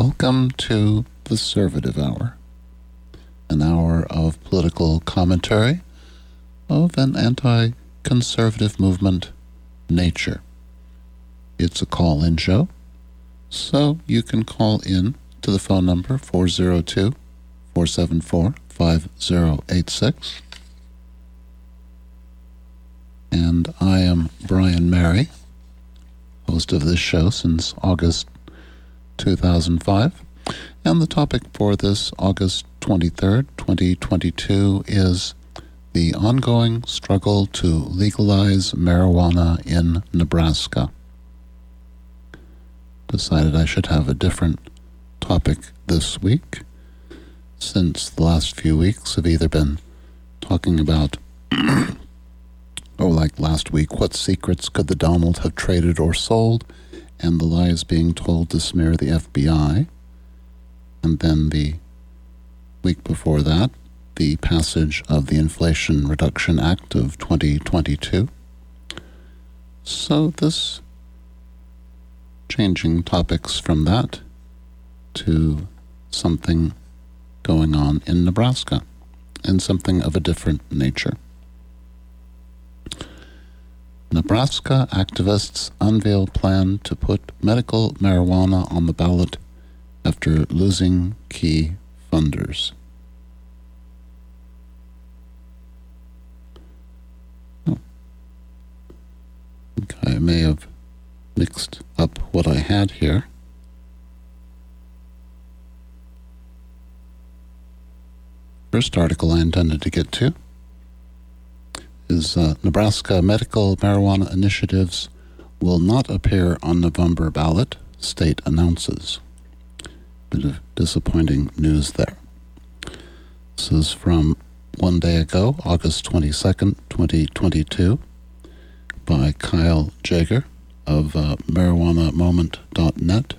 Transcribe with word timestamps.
Welcome 0.00 0.52
to 0.52 1.04
the 1.24 1.34
Servative 1.34 1.98
Hour, 1.98 2.38
an 3.50 3.60
hour 3.60 4.06
of 4.08 4.42
political 4.44 5.00
commentary 5.00 5.82
of 6.70 6.96
an 6.96 7.14
anti 7.18 7.72
conservative 8.02 8.80
movement 8.80 9.30
nature. 9.90 10.40
It's 11.58 11.82
a 11.82 11.86
call 11.86 12.24
in 12.24 12.38
show, 12.38 12.68
so 13.50 13.98
you 14.06 14.22
can 14.22 14.44
call 14.44 14.80
in 14.86 15.16
to 15.42 15.50
the 15.50 15.58
phone 15.58 15.84
number 15.84 16.16
402 16.16 17.10
474 17.74 18.54
5086. 18.70 20.40
And 23.30 23.74
I 23.78 23.98
am 23.98 24.30
Brian 24.46 24.88
Mary, 24.88 25.28
host 26.48 26.72
of 26.72 26.86
this 26.86 26.98
show 26.98 27.28
since 27.28 27.74
August 27.82 28.26
2005. 29.20 30.24
And 30.84 31.00
the 31.00 31.06
topic 31.06 31.42
for 31.52 31.76
this 31.76 32.10
August 32.18 32.64
23rd, 32.80 33.46
2022 33.58 34.84
is 34.86 35.34
the 35.92 36.14
ongoing 36.14 36.82
struggle 36.84 37.46
to 37.46 37.66
legalize 37.66 38.72
marijuana 38.72 39.64
in 39.66 40.02
Nebraska. 40.12 40.90
Decided 43.08 43.54
I 43.54 43.66
should 43.66 43.86
have 43.86 44.08
a 44.08 44.14
different 44.14 44.58
topic 45.20 45.58
this 45.86 46.22
week, 46.22 46.62
since 47.58 48.08
the 48.08 48.22
last 48.22 48.58
few 48.58 48.78
weeks 48.78 49.16
have 49.16 49.26
either 49.26 49.48
been 49.48 49.78
talking 50.40 50.80
about, 50.80 51.18
oh, 51.52 51.96
like 52.98 53.38
last 53.38 53.70
week, 53.70 54.00
what 54.00 54.14
secrets 54.14 54.70
could 54.70 54.86
the 54.86 54.94
Donald 54.94 55.38
have 55.38 55.54
traded 55.56 56.00
or 56.00 56.14
sold, 56.14 56.64
and 57.22 57.40
the 57.40 57.44
lies 57.44 57.84
being 57.84 58.14
told 58.14 58.50
to 58.50 58.60
smear 58.60 58.96
the 58.96 59.08
FBI, 59.08 59.86
and 61.02 61.18
then 61.18 61.50
the 61.50 61.74
week 62.82 63.02
before 63.04 63.42
that, 63.42 63.70
the 64.16 64.36
passage 64.36 65.02
of 65.08 65.26
the 65.26 65.38
Inflation 65.38 66.06
Reduction 66.08 66.58
Act 66.58 66.94
of 66.94 67.18
2022. 67.18 68.28
So, 69.82 70.30
this 70.30 70.80
changing 72.48 73.02
topics 73.04 73.58
from 73.58 73.84
that 73.84 74.20
to 75.14 75.68
something 76.10 76.74
going 77.42 77.74
on 77.74 78.02
in 78.06 78.24
Nebraska 78.24 78.82
and 79.44 79.62
something 79.62 80.02
of 80.02 80.14
a 80.14 80.20
different 80.20 80.60
nature. 80.70 81.14
Nebraska 84.12 84.88
activists 84.90 85.70
unveil 85.80 86.26
plan 86.26 86.80
to 86.82 86.96
put 86.96 87.30
medical 87.40 87.92
marijuana 87.92 88.70
on 88.72 88.86
the 88.86 88.92
ballot 88.92 89.36
after 90.04 90.44
losing 90.46 91.14
key 91.28 91.74
funders. 92.12 92.72
Oh. 97.68 97.78
I 100.04 100.18
may 100.18 100.40
have 100.40 100.66
mixed 101.36 101.80
up 101.96 102.18
what 102.32 102.48
I 102.48 102.56
had 102.56 102.92
here. 102.92 103.26
First 108.72 108.98
article 108.98 109.30
I 109.30 109.40
intended 109.40 109.82
to 109.82 109.90
get 109.90 110.10
to 110.12 110.34
is 112.10 112.36
uh, 112.36 112.54
Nebraska 112.62 113.22
medical 113.22 113.76
marijuana 113.76 114.32
initiatives 114.32 115.08
will 115.60 115.78
not 115.78 116.10
appear 116.10 116.58
on 116.62 116.80
November 116.80 117.30
ballot, 117.30 117.76
state 117.98 118.40
announces. 118.44 119.20
Bit 120.30 120.44
of 120.44 120.60
disappointing 120.74 121.50
news 121.56 121.92
there. 121.92 122.16
This 123.56 123.72
is 123.72 123.92
from 123.92 124.36
one 124.78 125.00
day 125.00 125.16
ago, 125.16 125.56
August 125.64 126.04
22nd, 126.10 126.76
2022, 126.88 127.98
by 129.04 129.32
Kyle 129.38 129.92
Jaeger 130.02 130.44
of 130.86 131.16
uh, 131.16 131.36
marijuanamoment.net. 131.46 133.34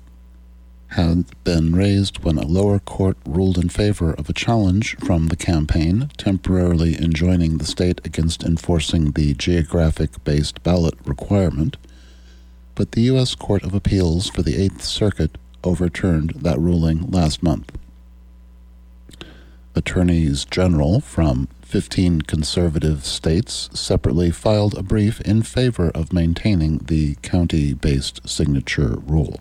had 0.93 1.27
been 1.45 1.77
raised 1.77 2.25
when 2.25 2.39
a 2.39 2.47
lower 2.47 2.79
court 2.79 3.19
ruled 3.27 3.59
in 3.59 3.69
favor 3.69 4.15
of 4.15 4.31
a 4.31 4.33
challenge 4.33 4.97
from 5.01 5.27
the 5.27 5.37
campaign, 5.37 6.09
temporarily 6.17 6.97
enjoining 6.97 7.59
the 7.59 7.67
state 7.67 8.01
against 8.03 8.43
enforcing 8.43 9.11
the 9.11 9.35
geographic 9.35 10.25
based 10.25 10.63
ballot 10.63 10.95
requirement. 11.05 11.77
But 12.75 12.93
the 12.93 13.03
U.S. 13.13 13.35
Court 13.35 13.63
of 13.63 13.75
Appeals 13.75 14.31
for 14.31 14.41
the 14.41 14.57
Eighth 14.57 14.83
Circuit 14.85 15.37
overturned 15.63 16.31
that 16.31 16.59
ruling 16.59 17.11
last 17.11 17.43
month. 17.43 17.77
Attorneys 19.75 20.45
general 20.45 21.01
from 21.01 21.49
15 21.63 22.23
conservative 22.23 23.07
states 23.07 23.71
separately 23.73 24.31
filed 24.31 24.77
a 24.77 24.83
brief 24.83 25.21
in 25.23 25.43
favor 25.43 25.91
of 25.95 26.13
maintaining 26.13 26.79
the 26.79 27.15
county 27.23 27.73
based 27.73 28.29
signature 28.29 28.97
rule. 29.07 29.41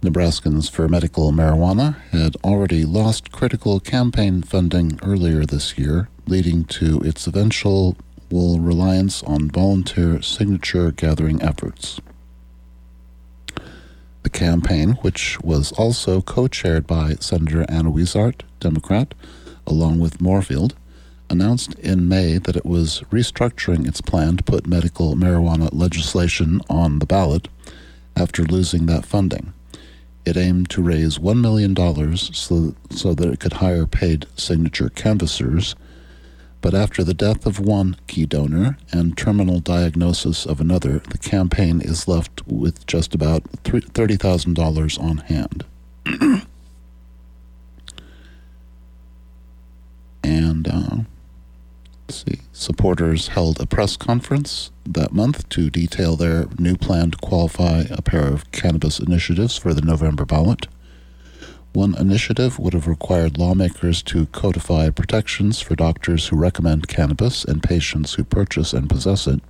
Nebraskans 0.00 0.70
for 0.70 0.88
Medical 0.88 1.30
Marijuana 1.30 2.00
had 2.10 2.36
already 2.42 2.84
lost 2.84 3.30
critical 3.30 3.78
campaign 3.78 4.42
funding 4.42 4.98
earlier 5.02 5.44
this 5.44 5.78
year, 5.78 6.08
leading 6.26 6.64
to 6.64 7.00
its 7.00 7.26
eventual 7.26 7.96
reliance 8.30 9.22
on 9.24 9.50
volunteer 9.50 10.22
signature 10.22 10.90
gathering 10.90 11.40
efforts. 11.42 12.00
Campaign, 14.32 14.92
which 15.02 15.40
was 15.42 15.72
also 15.72 16.20
co 16.20 16.48
chaired 16.48 16.86
by 16.86 17.14
Senator 17.20 17.64
Anna 17.68 17.90
Wishart, 17.90 18.42
Democrat, 18.60 19.14
along 19.66 19.98
with 20.00 20.18
Morfeld, 20.18 20.72
announced 21.30 21.74
in 21.78 22.08
May 22.08 22.38
that 22.38 22.56
it 22.56 22.66
was 22.66 23.02
restructuring 23.10 23.86
its 23.86 24.00
plan 24.00 24.36
to 24.36 24.44
put 24.44 24.66
medical 24.66 25.14
marijuana 25.14 25.68
legislation 25.72 26.60
on 26.68 26.98
the 26.98 27.06
ballot 27.06 27.48
after 28.16 28.44
losing 28.44 28.86
that 28.86 29.06
funding. 29.06 29.52
It 30.24 30.36
aimed 30.36 30.70
to 30.70 30.82
raise 30.82 31.18
$1 31.18 31.40
million 31.40 31.74
so, 32.16 32.74
so 32.90 33.14
that 33.14 33.28
it 33.28 33.40
could 33.40 33.54
hire 33.54 33.86
paid 33.86 34.26
signature 34.36 34.88
canvassers. 34.90 35.74
But 36.62 36.74
after 36.74 37.02
the 37.04 37.12
death 37.12 37.44
of 37.44 37.58
one 37.58 37.96
key 38.06 38.24
donor 38.24 38.78
and 38.92 39.18
terminal 39.18 39.58
diagnosis 39.58 40.46
of 40.46 40.60
another, 40.60 41.00
the 41.10 41.18
campaign 41.18 41.80
is 41.80 42.06
left 42.06 42.46
with 42.46 42.86
just 42.86 43.14
about 43.14 43.42
$30,000 43.64 45.02
on 45.02 45.16
hand. 45.18 45.64
and 50.22 50.68
uh, 50.68 50.98
see, 52.08 52.38
supporters 52.52 53.28
held 53.28 53.60
a 53.60 53.66
press 53.66 53.96
conference 53.96 54.70
that 54.86 55.12
month 55.12 55.48
to 55.48 55.68
detail 55.68 56.14
their 56.14 56.46
new 56.60 56.76
plan 56.76 57.10
to 57.10 57.18
qualify 57.18 57.82
a 57.90 58.02
pair 58.02 58.28
of 58.28 58.52
cannabis 58.52 59.00
initiatives 59.00 59.56
for 59.56 59.74
the 59.74 59.82
November 59.82 60.24
ballot. 60.24 60.68
One 61.72 61.96
initiative 61.96 62.58
would 62.58 62.74
have 62.74 62.86
required 62.86 63.38
lawmakers 63.38 64.02
to 64.02 64.26
codify 64.26 64.90
protections 64.90 65.62
for 65.62 65.74
doctors 65.74 66.28
who 66.28 66.36
recommend 66.36 66.86
cannabis 66.86 67.46
and 67.46 67.62
patients 67.62 68.14
who 68.14 68.24
purchase 68.24 68.74
and 68.74 68.90
possess 68.90 69.26
it. 69.26 69.40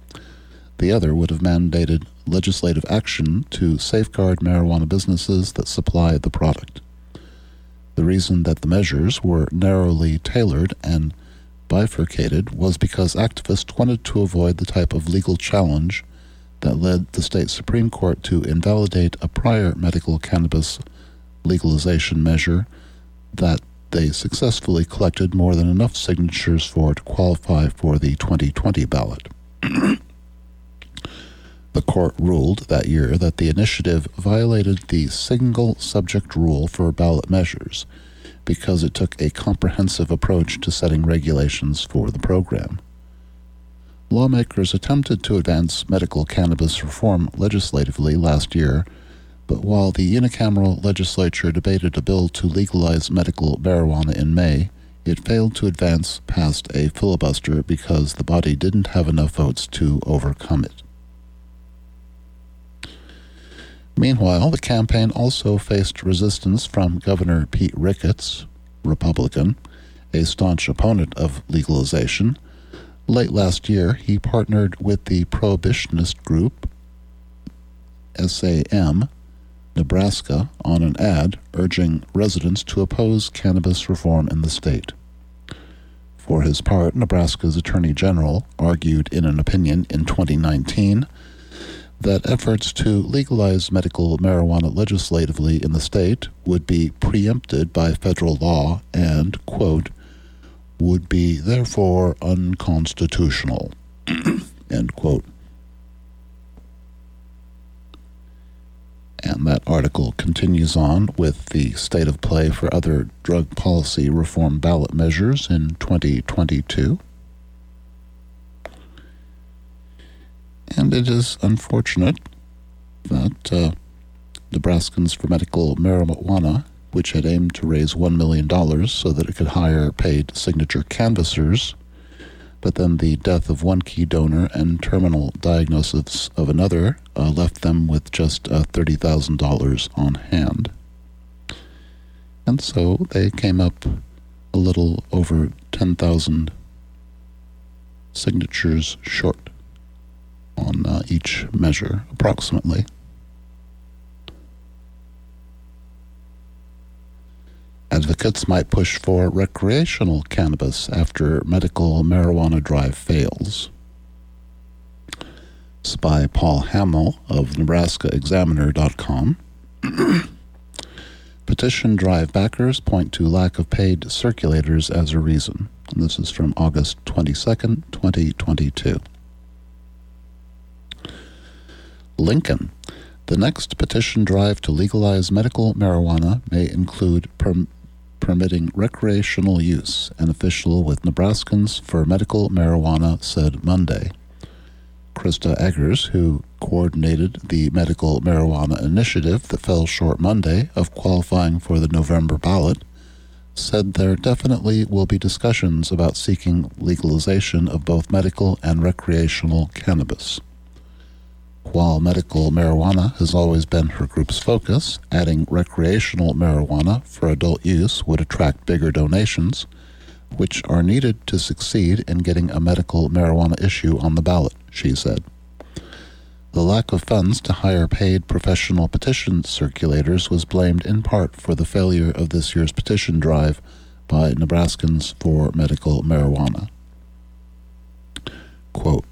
The 0.79 0.93
other 0.93 1.17
would 1.17 1.31
have 1.31 1.41
mandated 1.41 2.05
legislative 2.25 2.85
action 2.89 3.45
to 3.51 3.77
safeguard 3.77 4.39
marijuana 4.39 4.89
businesses 4.89 5.55
that 5.55 5.67
supply 5.67 6.17
the 6.17 6.31
product. 6.31 6.81
The 7.97 8.05
reason 8.05 8.45
that 8.45 8.61
the 8.61 8.69
measures 8.69 9.25
were 9.25 9.49
narrowly 9.51 10.21
tailored 10.21 10.75
and 10.85 11.13
bifurcated 11.67 12.51
was 12.51 12.77
because 12.77 13.15
activists 13.15 13.77
wanted 13.77 14.05
to 14.05 14.23
avoid 14.23 14.59
the 14.59 14.65
type 14.67 14.93
of 14.93 15.09
legal 15.09 15.37
challenge 15.37 16.05
that 16.61 16.77
led 16.77 17.11
the 17.13 17.23
state 17.23 17.51
Supreme 17.51 17.91
Court 17.91 18.23
to 18.23 18.43
invalidate 18.43 19.17
a 19.21 19.27
prior 19.27 19.75
medical 19.75 20.21
cannabis 20.21 20.79
legalization 21.45 22.23
measure 22.23 22.67
that 23.35 23.61
they 23.91 24.09
successfully 24.09 24.85
collected 24.85 25.35
more 25.35 25.55
than 25.55 25.69
enough 25.69 25.97
signatures 25.97 26.67
for 26.67 26.95
to 26.95 27.03
qualify 27.03 27.69
for 27.69 27.99
the 27.99 28.17
2020 28.17 28.85
ballot. 28.87 29.29
the 31.73 31.83
court 31.83 32.15
ruled 32.19 32.61
that 32.69 32.89
year 32.89 33.17
that 33.19 33.37
the 33.37 33.49
initiative 33.49 34.07
violated 34.17 34.79
the 34.89 35.07
single 35.09 35.75
subject 35.77 36.35
rule 36.35 36.67
for 36.67 36.91
ballot 36.93 37.31
measures 37.31 37.87
because 38.45 38.83
it 38.83 38.95
took 38.95 39.21
a 39.21 39.31
comprehensive 39.31 40.11
approach 40.11 40.61
to 40.61 40.71
setting 40.71 41.05
regulations 41.05 41.83
for 41.85 42.11
the 42.11 42.19
program. 42.19 42.81
Lawmakers 44.11 44.75
attempted 44.75 45.23
to 45.23 45.37
advance 45.37 45.89
medical 45.89 46.25
cannabis 46.25 46.83
reform 46.83 47.31
legislatively 47.37 48.17
last 48.17 48.55
year, 48.55 48.85
but 49.47 49.65
while 49.65 49.91
the 49.91 50.15
unicameral 50.15 50.83
legislature 50.85 51.53
debated 51.53 51.97
a 51.97 52.03
bill 52.03 52.29
to 52.29 52.47
legalize 52.47 53.11
medical 53.11 53.59
marijuana 53.59 54.15
in 54.17 54.35
May, 54.35 54.71
it 55.05 55.27
failed 55.27 55.55
to 55.57 55.67
advance 55.67 56.21
past 56.27 56.69
a 56.75 56.89
filibuster 56.91 57.63
because 57.63 58.15
the 58.15 58.25
body 58.25 58.55
didn't 58.55 58.89
have 58.89 59.09
enough 59.09 59.33
votes 59.33 59.67
to 59.69 60.01
overcome 60.07 60.65
it. 60.65 60.83
Meanwhile, 63.97 64.51
the 64.51 64.59
campaign 64.59 65.11
also 65.11 65.59
faced 65.59 66.03
resistance 66.03 66.65
from 66.67 66.99
Governor 66.99 67.47
Pete 67.47 67.77
Ricketts, 67.77 68.47
Republican, 68.85 69.57
a 70.15 70.25
staunch 70.25 70.69
opponent 70.69 71.15
of 71.17 71.43
legalization. 71.49 72.39
Late 73.07 73.33
last 73.33 73.69
year, 73.69 73.95
he 73.95 74.19
partnered 74.19 74.81
with 74.81 75.05
the 75.07 75.25
prohibitionist 75.27 76.23
group 76.25 76.69
SAM 78.17 79.09
Nebraska 79.77 80.51
on 80.65 80.83
an 80.83 80.97
ad 81.01 81.39
urging 81.55 82.05
residents 82.15 82.63
to 82.65 82.83
oppose 82.83 83.31
cannabis 83.31 83.89
reform 83.89 84.29
in 84.29 84.43
the 84.43 84.51
state. 84.51 84.93
For 86.17 86.43
his 86.43 86.61
part, 86.61 86.95
Nebraska's 86.95 87.57
Attorney 87.57 87.93
General 87.93 88.47
argued 88.59 89.09
in 89.13 89.25
an 89.25 89.41
opinion 89.41 89.87
in 89.91 90.05
2019 90.05 91.07
that 92.01 92.29
efforts 92.29 92.73
to 92.73 92.89
legalize 93.03 93.71
medical 93.71 94.19
marijuana 94.19 94.75
legislatively 94.75 95.63
in 95.63 95.73
the 95.73 95.81
state 95.81 96.29
would 96.45 96.67
be 96.67 96.91
preempted 97.01 97.73
by 97.73 97.93
federal 97.93 98.37
law 98.37 98.83
and, 98.93 99.45
quote, 99.47 99.91
would 100.81 101.09
be 101.09 101.39
therefore 101.39 102.17
unconstitutional, 102.21 103.73
end 104.71 104.95
quote. 104.97 105.25
And 109.25 109.47
that 109.47 109.63
article 109.67 110.15
continues 110.17 110.77
on 110.77 111.09
with 111.17 111.47
the 111.47 111.73
state 111.73 112.09
of 112.09 112.21
play 112.21 112.51
for 112.51 112.75
other 112.75 113.09
drug 113.23 113.55
policy 113.55 114.11
reform 114.11 114.59
ballot 114.59 114.93
measures 114.93 115.49
in 115.49 115.77
2022. 115.77 116.99
And 120.77 120.93
it 120.93 121.09
is 121.09 121.39
unfortunate 121.43 122.19
that 123.05 123.53
uh, 123.53 123.73
Nebraskans 124.51 125.17
for 125.17 125.29
Medical 125.29 125.77
Marijuana, 125.77 126.65
which 126.93 127.13
had 127.13 127.25
aimed 127.25 127.55
to 127.55 127.67
raise 127.67 127.95
$1 127.95 128.17
million 128.17 128.49
so 128.89 129.13
that 129.13 129.29
it 129.29 129.37
could 129.37 129.49
hire 129.49 129.93
paid 129.93 130.37
signature 130.37 130.83
canvassers, 130.89 131.75
but 132.63 132.77
then 132.77 132.97
the 132.97 133.17
death 133.17 133.51
of 133.51 133.63
one 133.63 133.83
key 133.83 134.07
donor 134.07 134.49
and 134.55 134.83
terminal 134.83 135.33
diagnosis 135.41 136.31
of 136.37 136.49
another 136.49 136.97
uh, 137.17 137.29
left 137.29 137.61
them 137.61 137.89
with 137.89 138.11
just 138.13 138.51
uh, 138.51 138.63
$30,000 138.73 139.89
on 139.99 140.15
hand. 140.15 140.71
And 142.47 142.61
so 142.61 143.07
they 143.11 143.31
came 143.31 143.61
up 143.61 143.85
a 144.55 144.59
little 144.59 145.05
over 145.13 145.53
10,000 145.73 146.51
signatures 148.13 148.97
short 149.03 149.51
on 150.57 150.87
uh, 150.87 151.03
each 151.09 151.47
measure, 151.53 152.05
approximately. 152.13 152.87
Advocates 157.93 158.49
might 158.49 158.71
push 158.71 158.99
for 158.99 159.29
recreational 159.29 160.23
cannabis 160.23 160.89
after 160.89 161.43
medical 161.45 162.03
marijuana 162.03 162.63
drive 162.63 162.95
fails. 162.95 163.69
By 166.01 166.27
Paul 166.27 166.63
Hammel 166.63 167.19
of 167.29 167.51
NebraskaExaminer.com. 167.51 169.37
Petition 171.47 171.95
drive 171.95 172.33
backers 172.33 172.81
point 172.81 173.13
to 173.13 173.29
lack 173.29 173.59
of 173.59 173.69
paid 173.69 174.01
circulators 174.05 174.91
as 174.91 175.13
a 175.13 175.19
reason. 175.19 175.69
And 175.93 176.03
this 176.03 176.19
is 176.19 176.31
from 176.31 176.55
August 176.57 177.05
22nd, 177.05 177.83
2022. 177.93 179.01
Lincoln. 182.17 182.71
The 183.27 183.37
next 183.37 183.77
petition 183.77 184.25
drive 184.25 184.63
to 184.63 184.73
legalize 184.73 185.31
medical 185.31 185.75
marijuana 185.75 186.41
may 186.51 186.71
include 186.71 187.29
per- 187.37 187.67
permitting 188.23 188.71
recreational 188.73 189.61
use, 189.61 190.13
an 190.17 190.31
official 190.31 190.85
with 190.85 191.03
Nebraskans 191.03 191.83
for 191.83 192.05
Medical 192.05 192.49
Marijuana 192.51 193.23
said 193.23 193.65
Monday. 193.65 194.13
Krista 195.17 195.61
Eggers, 195.61 196.07
who 196.13 196.45
coordinated 196.61 197.41
the 197.49 197.69
medical 197.71 198.21
marijuana 198.21 198.81
initiative 198.81 199.49
that 199.49 199.61
fell 199.61 199.87
short 199.87 200.21
Monday 200.21 200.71
of 200.77 200.95
qualifying 200.95 201.59
for 201.59 201.81
the 201.81 201.89
November 201.89 202.39
ballot, 202.39 202.85
said 203.57 203.95
there 203.95 204.15
definitely 204.15 204.85
will 204.85 205.07
be 205.07 205.19
discussions 205.19 205.91
about 205.91 206.17
seeking 206.17 206.71
legalization 206.79 207.67
of 207.67 207.85
both 207.85 208.13
medical 208.13 208.57
and 208.63 208.85
recreational 208.85 209.69
cannabis. 209.75 210.41
While 211.65 212.01
medical 212.01 212.51
marijuana 212.51 213.17
has 213.17 213.35
always 213.35 213.65
been 213.65 213.89
her 213.89 214.07
group's 214.07 214.39
focus, 214.39 214.99
adding 215.11 215.47
recreational 215.49 216.35
marijuana 216.35 217.05
for 217.07 217.29
adult 217.29 217.65
use 217.65 218.07
would 218.07 218.21
attract 218.21 218.67
bigger 218.67 218.91
donations, 218.91 219.67
which 220.37 220.63
are 220.69 220.83
needed 220.83 221.27
to 221.29 221.39
succeed 221.39 222.05
in 222.09 222.19
getting 222.19 222.51
a 222.51 222.61
medical 222.61 223.09
marijuana 223.09 223.63
issue 223.63 223.99
on 223.99 224.17
the 224.17 224.23
ballot, 224.23 224.55
she 224.71 224.95
said. 224.95 225.25
The 226.53 226.63
lack 226.63 226.93
of 226.93 227.05
funds 227.05 227.41
to 227.43 227.53
hire 227.55 227.89
paid 227.89 228.29
professional 228.29 228.87
petition 228.87 229.43
circulators 229.43 230.29
was 230.29 230.45
blamed 230.45 230.85
in 230.85 231.03
part 231.03 231.35
for 231.35 231.55
the 231.55 231.65
failure 231.65 232.11
of 232.11 232.29
this 232.29 232.55
year's 232.55 232.73
petition 232.73 233.21
drive 233.21 233.63
by 234.07 234.33
Nebraskans 234.33 235.15
for 235.19 235.51
medical 235.55 236.03
marijuana. 236.03 236.69
Quote, 238.75 239.07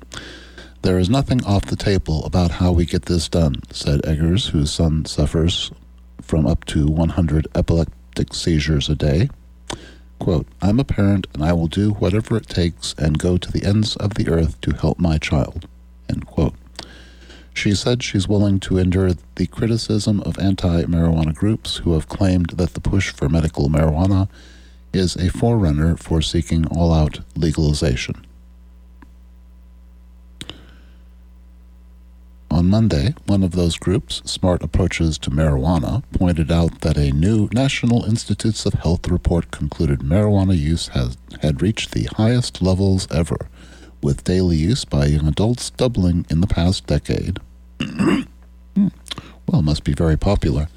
there 0.82 0.98
is 0.98 1.10
nothing 1.10 1.44
off 1.44 1.66
the 1.66 1.76
table 1.76 2.24
about 2.24 2.52
how 2.52 2.72
we 2.72 2.86
get 2.86 3.04
this 3.04 3.28
done, 3.28 3.62
said 3.70 4.00
Eggers, 4.06 4.48
whose 4.48 4.70
son 4.70 5.04
suffers 5.04 5.70
from 6.22 6.46
up 6.46 6.64
to 6.66 6.86
100 6.86 7.46
epileptic 7.54 8.32
seizures 8.32 8.88
a 8.88 8.94
day. 8.94 9.28
Quote, 10.18 10.46
I'm 10.62 10.80
a 10.80 10.84
parent 10.84 11.26
and 11.34 11.44
I 11.44 11.52
will 11.52 11.66
do 11.66 11.92
whatever 11.92 12.36
it 12.36 12.46
takes 12.46 12.94
and 12.98 13.18
go 13.18 13.36
to 13.36 13.52
the 13.52 13.64
ends 13.64 13.96
of 13.96 14.14
the 14.14 14.28
earth 14.28 14.60
to 14.62 14.72
help 14.72 14.98
my 14.98 15.18
child. 15.18 15.68
End 16.08 16.26
quote. 16.26 16.54
She 17.52 17.74
said 17.74 18.02
she's 18.02 18.28
willing 18.28 18.60
to 18.60 18.78
endure 18.78 19.12
the 19.34 19.46
criticism 19.46 20.20
of 20.20 20.38
anti 20.38 20.84
marijuana 20.84 21.34
groups 21.34 21.78
who 21.78 21.92
have 21.94 22.08
claimed 22.08 22.50
that 22.50 22.74
the 22.74 22.80
push 22.80 23.10
for 23.10 23.28
medical 23.28 23.68
marijuana 23.68 24.28
is 24.92 25.16
a 25.16 25.30
forerunner 25.30 25.96
for 25.96 26.22
seeking 26.22 26.66
all 26.66 26.92
out 26.92 27.20
legalization. 27.36 28.26
On 32.50 32.68
Monday, 32.68 33.14
one 33.26 33.44
of 33.44 33.52
those 33.52 33.78
groups, 33.78 34.22
Smart 34.24 34.62
Approaches 34.64 35.18
to 35.18 35.30
Marijuana, 35.30 36.02
pointed 36.12 36.50
out 36.50 36.80
that 36.80 36.96
a 36.96 37.12
new 37.12 37.48
National 37.52 38.04
Institutes 38.04 38.66
of 38.66 38.74
Health 38.74 39.06
report 39.08 39.52
concluded 39.52 40.00
marijuana 40.00 40.58
use 40.58 40.88
has, 40.88 41.16
had 41.42 41.62
reached 41.62 41.92
the 41.92 42.08
highest 42.16 42.60
levels 42.60 43.06
ever, 43.12 43.48
with 44.02 44.24
daily 44.24 44.56
use 44.56 44.84
by 44.84 45.06
young 45.06 45.28
adults 45.28 45.70
doubling 45.70 46.26
in 46.28 46.40
the 46.40 46.46
past 46.46 46.86
decade. 46.86 47.38
Hmm. 48.76 48.86
well, 49.48 49.62
must 49.62 49.82
be 49.82 49.94
very 49.94 50.16
popular. 50.16 50.68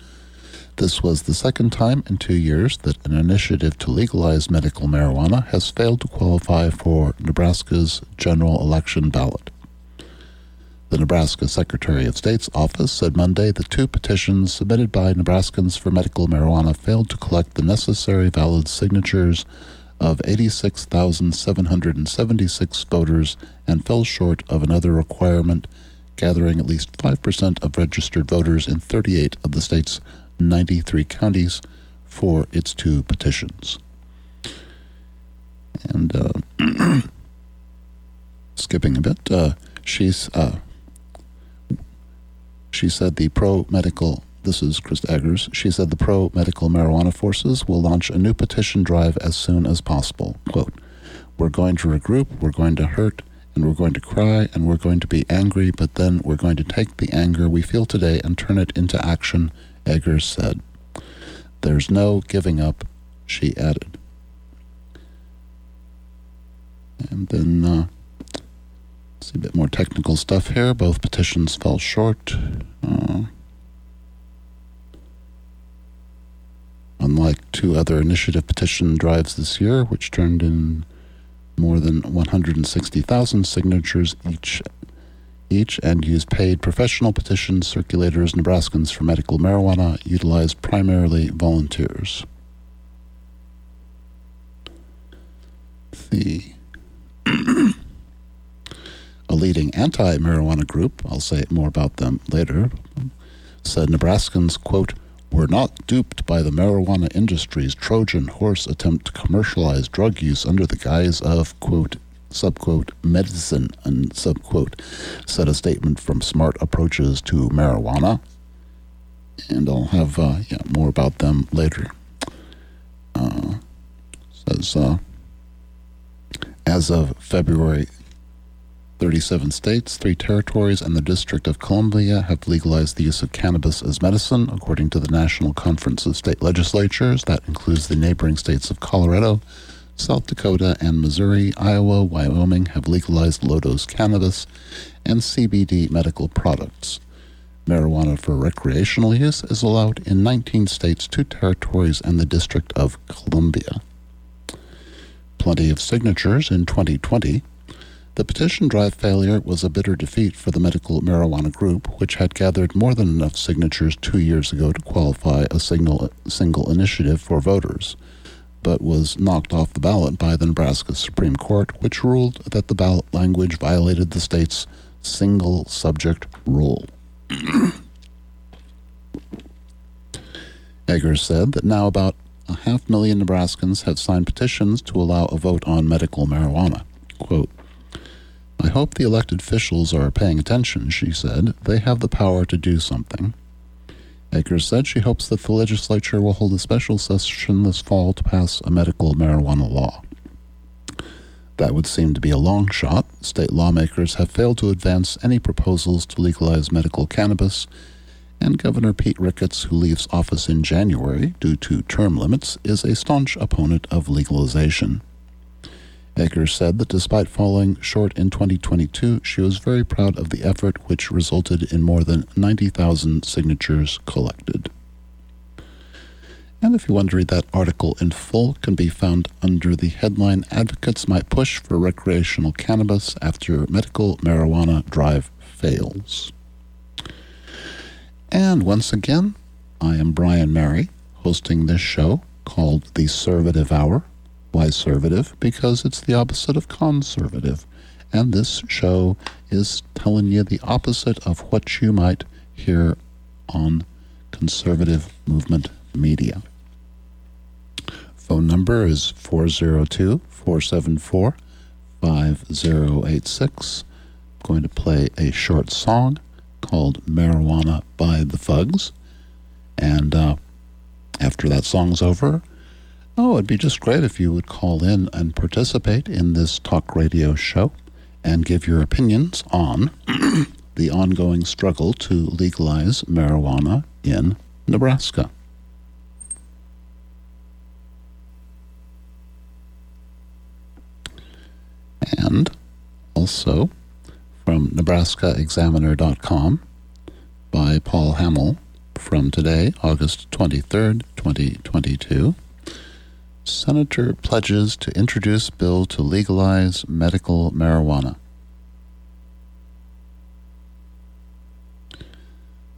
This 0.77 1.03
was 1.03 1.23
the 1.23 1.35
second 1.35 1.71
time 1.71 2.03
in 2.09 2.17
two 2.17 2.33
years 2.33 2.77
that 2.77 3.05
an 3.05 3.15
initiative 3.15 3.77
to 3.77 3.91
legalize 3.91 4.49
medical 4.49 4.87
marijuana 4.87 5.45
has 5.49 5.69
failed 5.69 6.01
to 6.01 6.07
qualify 6.07 6.71
for 6.71 7.13
Nebraska's 7.19 8.01
general 8.17 8.59
election 8.61 9.11
ballot. 9.11 9.51
The 10.93 10.99
Nebraska 10.99 11.47
Secretary 11.47 12.05
of 12.05 12.17
State's 12.17 12.51
office 12.53 12.91
said 12.91 13.17
Monday 13.17 13.51
the 13.51 13.63
two 13.63 13.87
petitions 13.87 14.53
submitted 14.53 14.91
by 14.91 15.11
Nebraskans 15.11 15.75
for 15.75 15.89
medical 15.89 16.27
marijuana 16.27 16.77
failed 16.77 17.09
to 17.09 17.17
collect 17.17 17.55
the 17.55 17.63
necessary 17.63 18.29
valid 18.29 18.67
signatures 18.67 19.43
of 19.99 20.21
86,776 20.23 22.83
voters 22.83 23.37
and 23.65 23.83
fell 23.83 24.03
short 24.03 24.43
of 24.47 24.61
another 24.61 24.91
requirement 24.91 25.65
gathering 26.15 26.59
at 26.59 26.67
least 26.67 26.95
5% 26.99 27.63
of 27.63 27.75
registered 27.75 28.29
voters 28.29 28.67
in 28.67 28.79
38 28.79 29.35
of 29.43 29.53
the 29.53 29.61
state's 29.61 29.99
93 30.39 31.05
counties 31.05 31.59
for 32.05 32.45
its 32.51 32.75
two 32.75 33.01
petitions. 33.01 33.79
And 35.89 36.15
uh, 36.15 36.33
skipping 38.53 38.95
a 38.95 39.01
bit, 39.01 39.31
uh, 39.31 39.55
she's 39.83 40.29
uh, 40.35 40.59
she 42.73 42.89
said 42.89 43.15
the 43.15 43.29
pro 43.29 43.65
medical, 43.69 44.23
this 44.43 44.63
is 44.63 44.79
Chris 44.79 45.05
Eggers, 45.07 45.49
she 45.53 45.69
said 45.69 45.89
the 45.89 45.95
pro 45.95 46.31
medical 46.33 46.69
marijuana 46.69 47.13
forces 47.13 47.67
will 47.67 47.81
launch 47.81 48.09
a 48.09 48.17
new 48.17 48.33
petition 48.33 48.83
drive 48.83 49.15
as 49.17 49.35
soon 49.35 49.65
as 49.65 49.79
possible. 49.79 50.37
Quote, 50.51 50.73
We're 51.37 51.49
going 51.49 51.75
to 51.77 51.87
regroup, 51.87 52.39
we're 52.41 52.51
going 52.51 52.75
to 52.77 52.87
hurt, 52.87 53.21
and 53.53 53.65
we're 53.65 53.75
going 53.75 53.93
to 53.93 54.01
cry, 54.01 54.49
and 54.53 54.67
we're 54.67 54.77
going 54.77 54.99
to 55.01 55.07
be 55.07 55.25
angry, 55.29 55.71
but 55.71 55.95
then 55.95 56.19
we're 56.23 56.35
going 56.35 56.55
to 56.55 56.63
take 56.63 56.97
the 56.97 57.11
anger 57.13 57.47
we 57.47 57.61
feel 57.61 57.85
today 57.85 58.19
and 58.23 58.37
turn 58.37 58.57
it 58.57 58.75
into 58.75 59.03
action, 59.05 59.51
Eggers 59.85 60.25
said. 60.25 60.59
There's 61.61 61.91
no 61.91 62.21
giving 62.27 62.59
up, 62.59 62.85
she 63.27 63.55
added. 63.55 63.97
And 67.09 67.27
then, 67.27 67.63
uh, 67.65 67.87
See 69.23 69.35
a 69.35 69.39
bit 69.39 69.55
more 69.55 69.69
technical 69.69 70.17
stuff 70.17 70.49
here. 70.49 70.73
Both 70.73 71.01
petitions 71.01 71.55
fell 71.55 71.77
short. 71.77 72.35
Uh, 72.85 73.21
unlike 76.99 77.49
two 77.53 77.77
other 77.77 78.01
initiative 78.01 78.45
petition 78.45 78.97
drives 78.97 79.37
this 79.37 79.61
year, 79.61 79.85
which 79.85 80.11
turned 80.11 80.43
in 80.43 80.83
more 81.55 81.79
than 81.79 82.01
160,000 82.01 83.47
signatures 83.47 84.17
each 84.29 84.61
each 85.49 85.79
and 85.81 86.05
used 86.05 86.29
paid 86.29 86.61
professional 86.61 87.13
petition 87.13 87.61
circulators 87.61 88.35
Nebraskans 88.35 88.91
for 88.91 89.05
medical 89.05 89.39
marijuana 89.39 90.05
utilized 90.05 90.61
primarily 90.61 91.29
volunteers. 91.29 92.25
The 96.09 96.53
a 99.33 99.35
leading 99.35 99.73
anti 99.73 100.17
marijuana 100.17 100.65
group, 100.65 101.01
I'll 101.09 101.19
say 101.19 101.43
more 101.49 101.67
about 101.67 101.97
them 101.97 102.19
later, 102.31 102.69
said 103.63 103.89
Nebraskans, 103.89 104.63
quote, 104.63 104.93
were 105.31 105.47
not 105.47 105.87
duped 105.87 106.23
by 106.27 106.43
the 106.43 106.51
marijuana 106.51 107.13
industry's 107.15 107.73
Trojan 107.73 108.27
horse 108.27 108.67
attempt 108.67 109.07
to 109.07 109.11
commercialize 109.11 109.87
drug 109.87 110.21
use 110.21 110.45
under 110.45 110.67
the 110.67 110.75
guise 110.75 111.19
of, 111.21 111.59
quote, 111.59 111.95
subquote, 112.29 112.91
medicine, 113.03 113.69
and 113.83 114.11
subquote, 114.11 114.79
said 115.27 115.47
a 115.47 115.55
statement 115.55 115.99
from 115.99 116.21
Smart 116.21 116.55
Approaches 116.61 117.19
to 117.23 117.49
Marijuana. 117.49 118.19
And 119.49 119.67
I'll 119.67 119.85
have 119.85 120.19
uh, 120.19 120.37
yeah, 120.47 120.59
more 120.69 120.89
about 120.89 121.17
them 121.17 121.47
later. 121.51 121.87
Uh, 123.15 123.55
says, 124.47 124.75
uh, 124.75 124.99
as 126.67 126.91
of 126.91 127.17
February 127.17 127.87
37 129.03 129.51
states, 129.51 129.97
three 129.97 130.15
territories, 130.15 130.81
and 130.81 130.95
the 130.95 131.01
District 131.01 131.45
of 131.45 131.59
Columbia 131.59 132.21
have 132.21 132.47
legalized 132.47 132.95
the 132.95 133.03
use 133.03 133.21
of 133.21 133.33
cannabis 133.33 133.83
as 133.83 134.01
medicine, 134.01 134.49
according 134.49 134.89
to 134.91 134.97
the 134.97 135.11
National 135.11 135.53
Conference 135.53 136.05
of 136.05 136.15
State 136.15 136.41
Legislatures. 136.41 137.25
That 137.25 137.45
includes 137.45 137.89
the 137.89 137.97
neighboring 137.97 138.37
states 138.37 138.71
of 138.71 138.79
Colorado, 138.79 139.41
South 139.97 140.25
Dakota, 140.27 140.77
and 140.79 141.01
Missouri. 141.01 141.51
Iowa, 141.57 142.01
Wyoming 142.05 142.67
have 142.67 142.87
legalized 142.87 143.43
low 143.43 143.59
dose 143.59 143.85
cannabis 143.85 144.47
and 145.05 145.19
CBD 145.19 145.91
medical 145.91 146.29
products. 146.29 147.01
Marijuana 147.67 148.17
for 148.17 148.37
recreational 148.37 149.13
use 149.13 149.43
is 149.43 149.61
allowed 149.61 149.99
in 150.07 150.23
19 150.23 150.67
states, 150.67 151.09
two 151.09 151.25
territories, 151.25 151.99
and 151.99 152.21
the 152.21 152.25
District 152.25 152.71
of 152.77 153.05
Columbia. 153.07 153.81
Plenty 155.39 155.69
of 155.69 155.81
signatures 155.81 156.49
in 156.49 156.65
2020 156.65 157.43
The 158.15 158.23
petition 158.23 158.67
drive 158.67 158.93
failure 158.93 159.39
was 159.39 159.63
a 159.63 159.71
bitter 159.71 159.95
defeat 159.95 160.35
for 160.35 160.51
the 160.51 160.59
medical 160.59 161.01
marijuana 161.01 161.51
group, 161.51 161.99
which 161.99 162.15
had 162.15 162.35
gathered 162.35 162.75
more 162.75 162.93
than 162.93 163.07
enough 163.07 163.35
signatures 163.35 163.95
two 163.95 164.19
years 164.19 164.53
ago 164.53 164.71
to 164.71 164.81
qualify 164.83 165.47
a 165.49 165.59
single, 165.59 166.11
single 166.27 166.69
initiative 166.69 167.19
for 167.19 167.41
voters, 167.41 167.95
but 168.61 168.83
was 168.83 169.17
knocked 169.17 169.51
off 169.51 169.73
the 169.73 169.79
ballot 169.79 170.19
by 170.19 170.35
the 170.35 170.45
Nebraska 170.45 170.93
Supreme 170.93 171.35
Court, 171.35 171.71
which 171.81 172.03
ruled 172.03 172.35
that 172.45 172.67
the 172.67 172.75
ballot 172.75 173.11
language 173.13 173.57
violated 173.57 174.11
the 174.11 174.19
state's 174.19 174.67
single 175.01 175.65
subject 175.65 176.27
rule. 176.45 176.85
Eggers 180.87 181.23
said 181.23 181.53
that 181.53 181.63
now 181.63 181.87
about 181.87 182.15
a 182.47 182.57
half 182.57 182.87
million 182.87 183.25
Nebraskans 183.25 183.85
have 183.85 183.97
signed 183.97 184.27
petitions 184.27 184.83
to 184.83 185.01
allow 185.01 185.25
a 185.25 185.37
vote 185.37 185.63
on 185.67 185.89
medical 185.89 186.27
marijuana. 186.27 186.83
Quote, 187.17 187.49
I 188.63 188.69
hope 188.69 188.93
the 188.93 189.03
elected 189.03 189.41
officials 189.41 189.93
are 189.93 190.09
paying 190.09 190.39
attention, 190.39 190.89
she 190.89 191.11
said. 191.11 191.53
They 191.63 191.79
have 191.79 191.99
the 191.99 192.07
power 192.07 192.45
to 192.45 192.55
do 192.55 192.79
something. 192.79 193.33
Eggers 194.31 194.65
said 194.65 194.87
she 194.87 195.01
hopes 195.01 195.27
that 195.27 195.43
the 195.43 195.51
legislature 195.51 196.21
will 196.21 196.33
hold 196.33 196.53
a 196.53 196.59
special 196.59 196.97
session 196.97 197.63
this 197.63 197.81
fall 197.81 198.13
to 198.13 198.23
pass 198.23 198.61
a 198.61 198.71
medical 198.71 199.15
marijuana 199.15 199.69
law. 199.69 200.01
That 201.57 201.75
would 201.75 201.85
seem 201.85 202.13
to 202.13 202.21
be 202.21 202.31
a 202.31 202.37
long 202.37 202.69
shot. 202.69 203.05
State 203.23 203.51
lawmakers 203.51 204.15
have 204.15 204.31
failed 204.31 204.57
to 204.59 204.69
advance 204.69 205.17
any 205.21 205.39
proposals 205.39 206.05
to 206.07 206.21
legalize 206.21 206.71
medical 206.71 207.05
cannabis, 207.05 207.67
and 208.39 208.57
Governor 208.57 208.93
Pete 208.93 209.19
Ricketts, 209.19 209.63
who 209.63 209.75
leaves 209.75 210.07
office 210.09 210.47
in 210.47 210.63
January 210.63 211.35
due 211.41 211.57
to 211.57 211.81
term 211.83 212.17
limits, 212.17 212.57
is 212.63 212.83
a 212.83 212.95
staunch 212.95 213.35
opponent 213.35 213.87
of 213.91 214.09
legalization. 214.09 215.01
Eggers 216.15 216.53
said 216.53 216.77
that 216.77 216.89
despite 216.89 217.27
falling 217.27 217.79
short 217.81 218.17
in 218.17 218.29
2022, 218.29 219.21
she 219.23 219.41
was 219.41 219.57
very 219.57 219.83
proud 219.83 220.17
of 220.17 220.29
the 220.29 220.43
effort 220.43 220.77
which 220.87 221.11
resulted 221.11 221.71
in 221.73 221.81
more 221.81 222.03
than 222.03 222.25
90,000 222.35 223.25
signatures 223.25 223.99
collected. 224.05 224.69
And 226.61 226.75
if 226.75 226.87
you 226.87 226.95
want 226.95 227.09
to 227.09 227.17
read 227.17 227.27
that 227.27 227.45
article 227.53 227.97
in 227.99 228.11
full, 228.11 228.55
can 228.61 228.75
be 228.75 228.89
found 228.89 229.27
under 229.41 229.75
the 229.75 229.89
headline 229.89 230.45
Advocates 230.51 231.07
Might 231.07 231.29
Push 231.29 231.59
for 231.59 231.77
Recreational 231.77 232.53
Cannabis 232.53 233.15
After 233.21 233.65
Medical 233.67 234.17
Marijuana 234.17 234.89
Drive 234.89 235.29
Fails. 235.39 236.31
And 238.31 238.63
once 238.63 238.93
again, 238.93 239.35
I 239.81 239.95
am 239.95 240.13
Brian 240.13 240.53
Mary, 240.53 240.89
hosting 241.15 241.65
this 241.65 241.81
show 241.81 242.21
called 242.45 242.83
The 242.93 243.05
Servative 243.05 243.71
Hour 243.71 244.03
why 244.53 244.65
conservative? 244.65 245.35
Because 245.39 245.83
it's 245.83 245.99
the 245.99 246.13
opposite 246.13 246.55
of 246.55 246.67
conservative. 246.67 247.65
And 248.13 248.31
this 248.31 248.61
show 248.67 249.17
is 249.49 249.81
telling 249.95 250.27
you 250.27 250.43
the 250.43 250.59
opposite 250.63 251.17
of 251.25 251.39
what 251.51 251.81
you 251.81 251.91
might 251.91 252.23
hear 252.53 252.95
on 253.49 253.83
conservative 254.31 255.11
movement 255.27 255.69
media. 255.95 256.43
Phone 258.15 258.45
number 258.45 258.85
is 258.85 259.11
402 259.17 260.21
474 260.29 261.35
5086. 262.01 263.83
I'm 263.83 264.47
going 264.47 264.63
to 264.63 264.69
play 264.69 265.09
a 265.17 265.31
short 265.31 265.71
song 265.71 266.19
called 266.61 267.03
Marijuana 267.05 267.81
by 267.97 268.23
the 268.23 268.37
Fugs. 268.37 268.91
And 269.79 270.13
uh, 270.13 270.35
after 271.19 271.49
that 271.49 271.63
song's 271.63 272.03
over, 272.03 272.43
Oh, 273.15 273.35
it'd 273.35 273.45
be 273.45 273.57
just 273.57 273.79
great 273.79 274.03
if 274.03 274.19
you 274.19 274.33
would 274.33 274.47
call 274.47 274.83
in 274.83 275.07
and 275.13 275.35
participate 275.35 276.09
in 276.09 276.33
this 276.33 276.57
talk 276.57 276.95
radio 276.95 277.35
show 277.35 277.71
and 278.23 278.43
give 278.43 278.65
your 278.65 278.81
opinions 278.81 279.43
on 279.51 279.91
the 280.75 280.89
ongoing 280.89 281.45
struggle 281.45 281.93
to 281.93 282.13
legalize 282.13 283.03
marijuana 283.03 283.83
in 284.03 284.35
Nebraska. 284.67 285.29
And 292.17 292.49
also 293.13 293.69
from 294.43 294.69
NebraskaExaminer.com 294.69 296.61
by 297.51 297.77
Paul 297.77 298.13
Hammel 298.13 298.57
from 298.95 299.29
today, 299.29 299.71
August 299.83 300.31
23rd, 300.31 301.03
2022. 301.15 302.33
Senator 303.45 304.13
pledges 304.13 304.77
to 304.77 304.97
introduce 304.97 305.49
bill 305.49 305.85
to 305.87 306.01
legalize 306.01 306.87
medical 306.87 307.51
marijuana. 307.51 308.15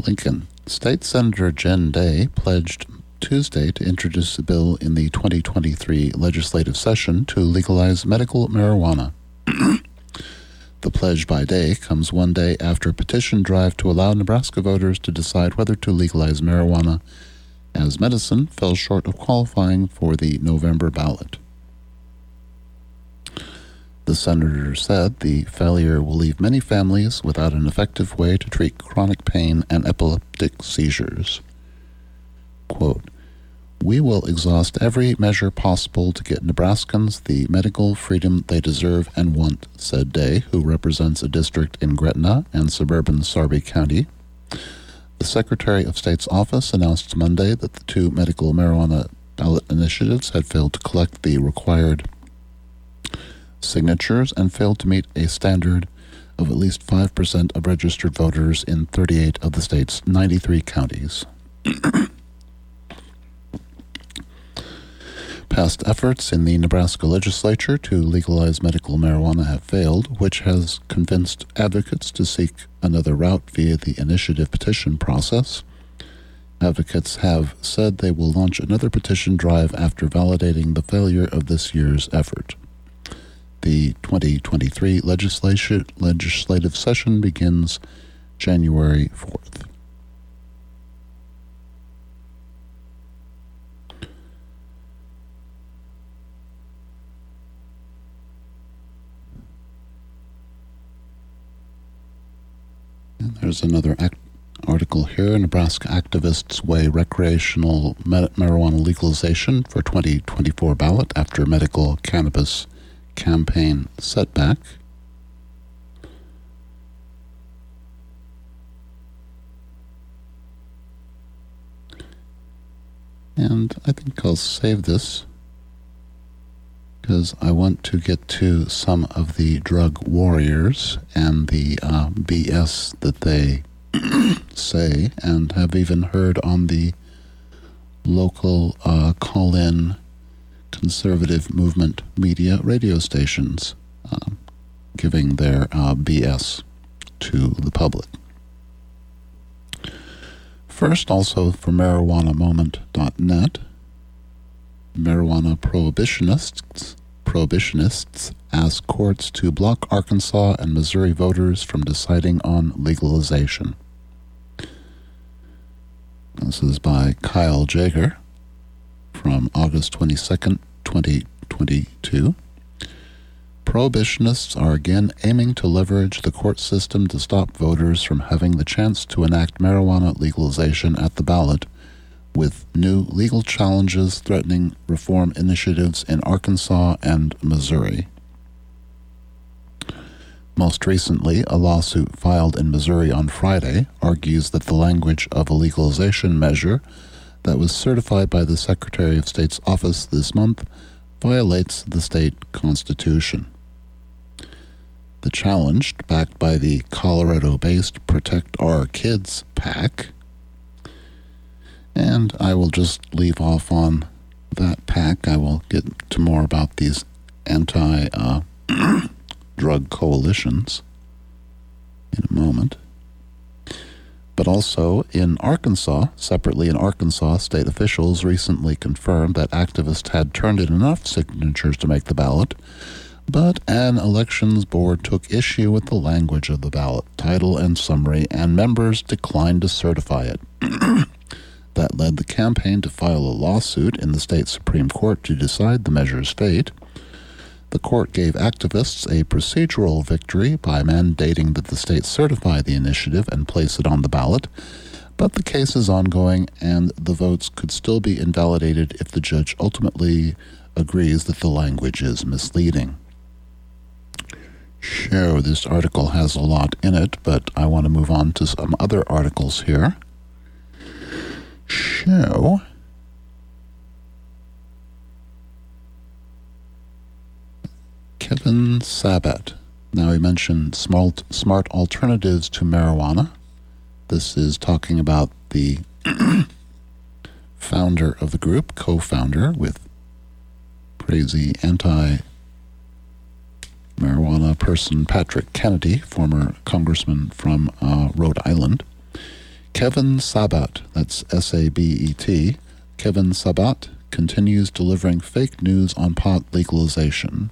Lincoln. 0.07 0.47
State 0.65 1.03
Senator 1.03 1.51
Jen 1.51 1.91
Day 1.91 2.29
pledged 2.33 2.87
Tuesday 3.19 3.71
to 3.73 3.83
introduce 3.83 4.39
a 4.39 4.43
bill 4.43 4.77
in 4.81 4.95
the 4.95 5.09
2023 5.09 6.11
legislative 6.15 6.75
session 6.75 7.25
to 7.25 7.41
legalize 7.41 8.03
medical 8.03 8.47
marijuana. 8.47 9.13
the 10.81 10.89
pledge 10.91 11.27
by 11.27 11.45
Day 11.45 11.75
comes 11.75 12.11
one 12.11 12.33
day 12.33 12.57
after 12.59 12.89
a 12.89 12.93
petition 12.93 13.43
drive 13.43 13.77
to 13.77 13.91
allow 13.91 14.13
Nebraska 14.13 14.61
voters 14.61 14.97
to 14.99 15.11
decide 15.11 15.55
whether 15.55 15.75
to 15.75 15.91
legalize 15.91 16.41
marijuana 16.41 17.01
as 17.75 17.99
medicine 17.99 18.47
fell 18.47 18.73
short 18.73 19.07
of 19.07 19.17
qualifying 19.17 19.87
for 19.87 20.15
the 20.15 20.39
November 20.41 20.89
ballot. 20.89 21.37
The 24.05 24.15
senator 24.15 24.75
said 24.75 25.19
the 25.19 25.43
failure 25.43 26.01
will 26.01 26.15
leave 26.15 26.39
many 26.39 26.59
families 26.59 27.23
without 27.23 27.53
an 27.53 27.67
effective 27.67 28.17
way 28.17 28.37
to 28.37 28.49
treat 28.49 28.83
chronic 28.83 29.25
pain 29.25 29.63
and 29.69 29.85
epileptic 29.85 30.61
seizures. 30.61 31.41
Quote, 32.67 33.09
we 33.83 33.99
will 33.99 34.25
exhaust 34.25 34.81
every 34.81 35.15
measure 35.19 35.51
possible 35.51 36.11
to 36.11 36.23
get 36.23 36.43
Nebraskans 36.43 37.23
the 37.25 37.45
medical 37.49 37.93
freedom 37.93 38.43
they 38.47 38.59
deserve 38.59 39.09
and 39.15 39.35
want, 39.35 39.67
said 39.77 40.11
Day, 40.11 40.43
who 40.51 40.61
represents 40.61 41.21
a 41.21 41.27
district 41.27 41.77
in 41.81 41.95
Gretna 41.95 42.45
and 42.53 42.71
suburban 42.71 43.21
Sarpy 43.21 43.61
County. 43.61 44.07
The 45.19 45.25
Secretary 45.25 45.83
of 45.83 45.97
State's 45.97 46.27
office 46.29 46.73
announced 46.73 47.15
Monday 47.15 47.55
that 47.55 47.73
the 47.73 47.83
two 47.85 48.11
medical 48.11 48.53
marijuana 48.53 49.09
ballot 49.35 49.63
initiatives 49.69 50.29
had 50.29 50.45
failed 50.45 50.73
to 50.73 50.79
collect 50.79 51.23
the 51.23 51.37
required 51.37 52.07
signatures 53.61 54.33
and 54.37 54.53
failed 54.53 54.79
to 54.79 54.87
meet 54.87 55.05
a 55.15 55.27
standard 55.27 55.87
of 56.37 56.49
at 56.49 56.57
least 56.57 56.85
5% 56.85 57.55
of 57.55 57.67
registered 57.67 58.13
voters 58.13 58.63
in 58.63 58.85
38 58.87 59.39
of 59.41 59.53
the 59.53 59.61
state's 59.61 60.05
93 60.05 60.61
counties. 60.61 61.25
Past 65.49 65.83
efforts 65.87 66.33
in 66.33 66.43
the 66.43 66.57
Nebraska 66.57 67.05
legislature 67.05 67.77
to 67.77 68.01
legalize 68.01 68.61
medical 68.61 68.97
marijuana 68.97 69.45
have 69.45 69.63
failed, 69.63 70.19
which 70.19 70.41
has 70.41 70.79
convinced 70.89 71.45
advocates 71.55 72.11
to 72.11 72.25
seek 72.25 72.51
another 72.81 73.15
route 73.15 73.49
via 73.51 73.77
the 73.77 73.95
initiative 73.97 74.51
petition 74.51 74.97
process. 74.97 75.63
Advocates 76.61 77.17
have 77.17 77.55
said 77.61 77.97
they 77.97 78.11
will 78.11 78.31
launch 78.31 78.59
another 78.59 78.89
petition 78.89 79.37
drive 79.37 79.73
after 79.75 80.07
validating 80.07 80.75
the 80.75 80.81
failure 80.81 81.27
of 81.31 81.45
this 81.45 81.73
year's 81.73 82.09
effort. 82.11 82.55
The 83.61 83.93
2023 84.03 85.01
legislative 85.01 86.75
session 86.75 87.21
begins 87.21 87.79
January 88.37 89.09
4th. 89.09 89.63
There's 103.41 103.63
another 103.63 103.95
act- 103.99 104.19
article 104.67 105.05
here. 105.05 105.37
Nebraska 105.37 105.87
activists 105.87 106.63
weigh 106.63 106.87
recreational 106.87 107.95
marijuana 108.03 108.83
legalization 108.83 109.63
for 109.63 109.81
2024 109.81 110.75
ballot 110.75 111.11
after 111.15 111.45
medical 111.45 111.97
cannabis 112.03 112.67
campaign 113.15 113.87
setback. 113.97 114.57
And 123.37 123.75
I 123.85 123.91
think 123.91 124.23
I'll 124.23 124.35
save 124.37 124.83
this 124.83 125.25
because 127.05 127.35
I 127.39 127.51
want 127.51 127.83
to 127.83 127.99
get 127.99 128.27
to 128.29 128.67
some 128.67 129.05
of 129.11 129.37
the 129.37 129.59
drug 129.59 130.07
warriors 130.07 130.97
and 131.13 131.47
the 131.49 131.77
uh, 131.83 132.09
BS 132.09 132.99
that 133.01 133.21
they 133.21 133.61
say, 134.55 135.11
and 135.21 135.51
have 135.51 135.75
even 135.75 136.01
heard 136.01 136.39
on 136.39 136.65
the 136.65 136.93
local 138.05 138.75
uh, 138.83 139.13
call 139.19 139.55
in 139.55 139.97
conservative 140.71 141.53
movement 141.53 142.01
media 142.17 142.59
radio 142.63 142.97
stations. 142.97 143.75
Um, 144.11 144.39
giving 144.97 145.35
their 145.35 145.67
uh, 145.71 145.93
BS 145.93 146.63
to 147.19 147.49
the 147.49 147.69
public. 147.69 148.07
First, 150.67 151.11
also 151.11 151.51
for 151.51 151.71
marijuanamoment.net, 151.71 153.59
marijuana 154.95 155.57
prohibitionists 155.57 156.95
prohibitionists 157.35 158.33
ask 158.53 158.87
courts 158.87 159.29
to 159.29 159.51
block 159.51 159.85
Arkansas 159.91 160.55
and 160.57 160.73
Missouri 160.73 161.11
voters 161.11 161.61
from 161.63 161.83
deciding 161.83 162.39
on 162.43 162.71
legalization. 162.77 163.75
This 166.35 166.63
is 166.63 166.79
by 166.79 167.15
Kyle 167.21 167.65
Jaeger 167.65 168.15
from 169.11 169.49
August 169.53 169.99
22nd, 169.99 170.59
2022. 170.85 172.35
Prohibitionists 173.65 174.55
are 174.55 174.73
again 174.73 175.11
aiming 175.25 175.55
to 175.55 175.67
leverage 175.67 176.21
the 176.21 176.31
court 176.31 176.59
system 176.59 177.07
to 177.07 177.19
stop 177.19 177.57
voters 177.57 178.01
from 178.01 178.19
having 178.21 178.53
the 178.53 178.63
chance 178.63 179.03
to 179.07 179.25
enact 179.25 179.59
marijuana 179.59 180.17
legalization 180.17 180.97
at 180.97 181.15
the 181.15 181.23
ballot, 181.23 181.65
with 182.35 182.65
new 182.75 183.05
legal 183.09 183.41
challenges 183.41 184.19
threatening 184.19 184.75
reform 184.87 185.33
initiatives 185.35 186.03
in 186.03 186.21
Arkansas 186.21 186.97
and 187.01 187.35
Missouri. 187.41 188.07
Most 190.57 190.87
recently, 190.87 191.43
a 191.47 191.57
lawsuit 191.57 192.17
filed 192.17 192.57
in 192.57 192.71
Missouri 192.71 193.11
on 193.11 193.27
Friday 193.27 193.87
argues 194.01 194.51
that 194.51 194.63
the 194.63 194.73
language 194.73 195.27
of 195.31 195.49
a 195.49 195.53
legalization 195.53 196.39
measure 196.39 196.81
that 197.43 197.59
was 197.59 197.73
certified 197.73 198.29
by 198.29 198.43
the 198.43 198.57
Secretary 198.57 199.17
of 199.17 199.27
State's 199.27 199.59
office 199.67 200.05
this 200.05 200.33
month 200.33 200.65
violates 201.21 201.83
the 201.83 202.01
state 202.01 202.51
constitution. 202.53 203.47
The 205.21 205.29
challenge, 205.29 205.95
backed 206.07 206.39
by 206.39 206.57
the 206.57 206.83
Colorado 206.89 207.57
based 207.57 208.05
Protect 208.07 208.55
Our 208.59 208.85
Kids 208.85 209.43
PAC, 209.55 210.07
and 211.95 212.35
I 212.39 212.53
will 212.53 212.69
just 212.69 213.13
leave 213.13 213.39
off 213.39 213.71
on 213.71 214.05
that 214.55 214.85
pack. 214.85 215.27
I 215.27 215.37
will 215.37 215.63
get 215.69 216.09
to 216.09 216.19
more 216.19 216.43
about 216.43 216.77
these 216.77 217.05
anti 217.45 218.07
uh, 218.13 218.41
drug 219.57 219.89
coalitions 219.89 220.81
in 222.11 222.23
a 222.29 222.33
moment. 222.33 222.77
But 224.35 224.47
also 224.49 225.05
in 225.11 225.37
Arkansas, 225.37 226.07
separately 226.17 226.67
in 226.67 226.75
Arkansas, 226.75 227.37
state 227.37 227.67
officials 227.67 228.25
recently 228.25 228.75
confirmed 228.75 229.35
that 229.35 229.51
activists 229.51 230.09
had 230.09 230.33
turned 230.33 230.59
in 230.59 230.73
enough 230.73 231.07
signatures 231.07 231.77
to 231.77 231.87
make 231.87 232.05
the 232.05 232.13
ballot, 232.13 232.53
but 233.31 233.59
an 233.67 233.97
elections 233.97 234.65
board 234.65 235.03
took 235.03 235.31
issue 235.33 235.71
with 235.71 235.85
the 235.85 235.95
language 235.95 236.49
of 236.49 236.61
the 236.61 236.69
ballot, 236.69 237.05
title, 237.15 237.57
and 237.57 237.77
summary, 237.77 238.27
and 238.29 238.55
members 238.55 239.01
declined 239.01 239.61
to 239.61 239.69
certify 239.69 240.23
it. 240.23 240.41
that 241.75 241.97
led 241.97 242.17
the 242.17 242.23
campaign 242.23 242.81
to 242.81 242.89
file 242.89 243.17
a 243.17 243.39
lawsuit 243.39 243.97
in 243.97 244.11
the 244.11 244.19
state 244.19 244.47
Supreme 244.47 244.89
Court 244.89 245.23
to 245.23 245.35
decide 245.35 245.85
the 245.85 245.91
measure's 245.91 246.31
fate. 246.31 246.71
The 247.69 247.79
court 247.79 248.13
gave 248.13 248.33
activists 248.33 249.05
a 249.05 249.25
procedural 249.25 250.05
victory 250.05 250.55
by 250.55 250.81
mandating 250.81 251.55
that 251.55 251.65
the 251.65 251.75
state 251.75 252.05
certify 252.05 252.61
the 252.61 252.75
initiative 252.75 253.27
and 253.31 253.47
place 253.47 253.79
it 253.79 253.87
on 253.87 254.01
the 254.01 254.09
ballot, 254.09 254.47
but 255.17 255.33
the 255.33 255.43
case 255.43 255.75
is 255.75 255.89
ongoing 255.89 256.47
and 256.61 256.91
the 256.91 257.13
votes 257.13 257.49
could 257.49 257.71
still 257.71 257.99
be 257.99 258.19
invalidated 258.19 258.95
if 258.99 259.09
the 259.09 259.21
judge 259.21 259.55
ultimately 259.59 260.35
agrees 260.75 261.25
that 261.25 261.39
the 261.39 261.47
language 261.47 262.01
is 262.01 262.25
misleading. 262.25 262.97
Sure, 264.79 265.41
this 265.41 265.65
article 265.65 266.09
has 266.09 266.35
a 266.35 266.41
lot 266.41 266.75
in 266.83 266.93
it, 266.93 267.17
but 267.23 267.49
I 267.55 267.65
want 267.65 267.85
to 267.85 267.89
move 267.89 268.11
on 268.11 268.33
to 268.33 268.45
some 268.45 268.75
other 268.79 269.03
articles 269.11 269.61
here. 269.61 269.97
So, 272.05 272.61
Kevin 278.19 278.79
Sabet. 278.79 279.53
Now, 279.91 280.11
he 280.11 280.19
mentioned 280.19 280.75
smart, 280.75 281.23
smart 281.31 281.67
alternatives 281.69 282.47
to 282.49 282.65
marijuana. 282.65 283.31
This 284.09 284.37
is 284.37 284.57
talking 284.59 284.99
about 284.99 285.31
the 285.49 285.79
founder 287.57 288.15
of 288.21 288.29
the 288.29 288.37
group, 288.37 288.75
co 288.75 288.99
founder 288.99 289.51
with 289.51 289.79
crazy 290.99 291.53
anti 291.63 292.17
marijuana 293.97 294.57
person 294.59 295.05
Patrick 295.05 295.51
Kennedy, 295.53 295.97
former 295.99 296.55
congressman 296.65 297.31
from 297.31 297.71
uh, 297.81 298.09
Rhode 298.15 298.37
Island. 298.45 298.83
Kevin 299.75 300.19
Sabet, 300.19 300.81
that's 300.93 301.25
S 301.31 301.53
A 301.53 301.69
B 301.69 301.83
E 301.83 302.13
T, 302.13 302.55
Kevin 302.95 303.31
Sabet 303.31 303.89
continues 304.09 304.71
delivering 304.71 305.19
fake 305.19 305.61
news 305.61 305.93
on 305.95 306.13
pot 306.15 306.43
legalization 306.53 307.49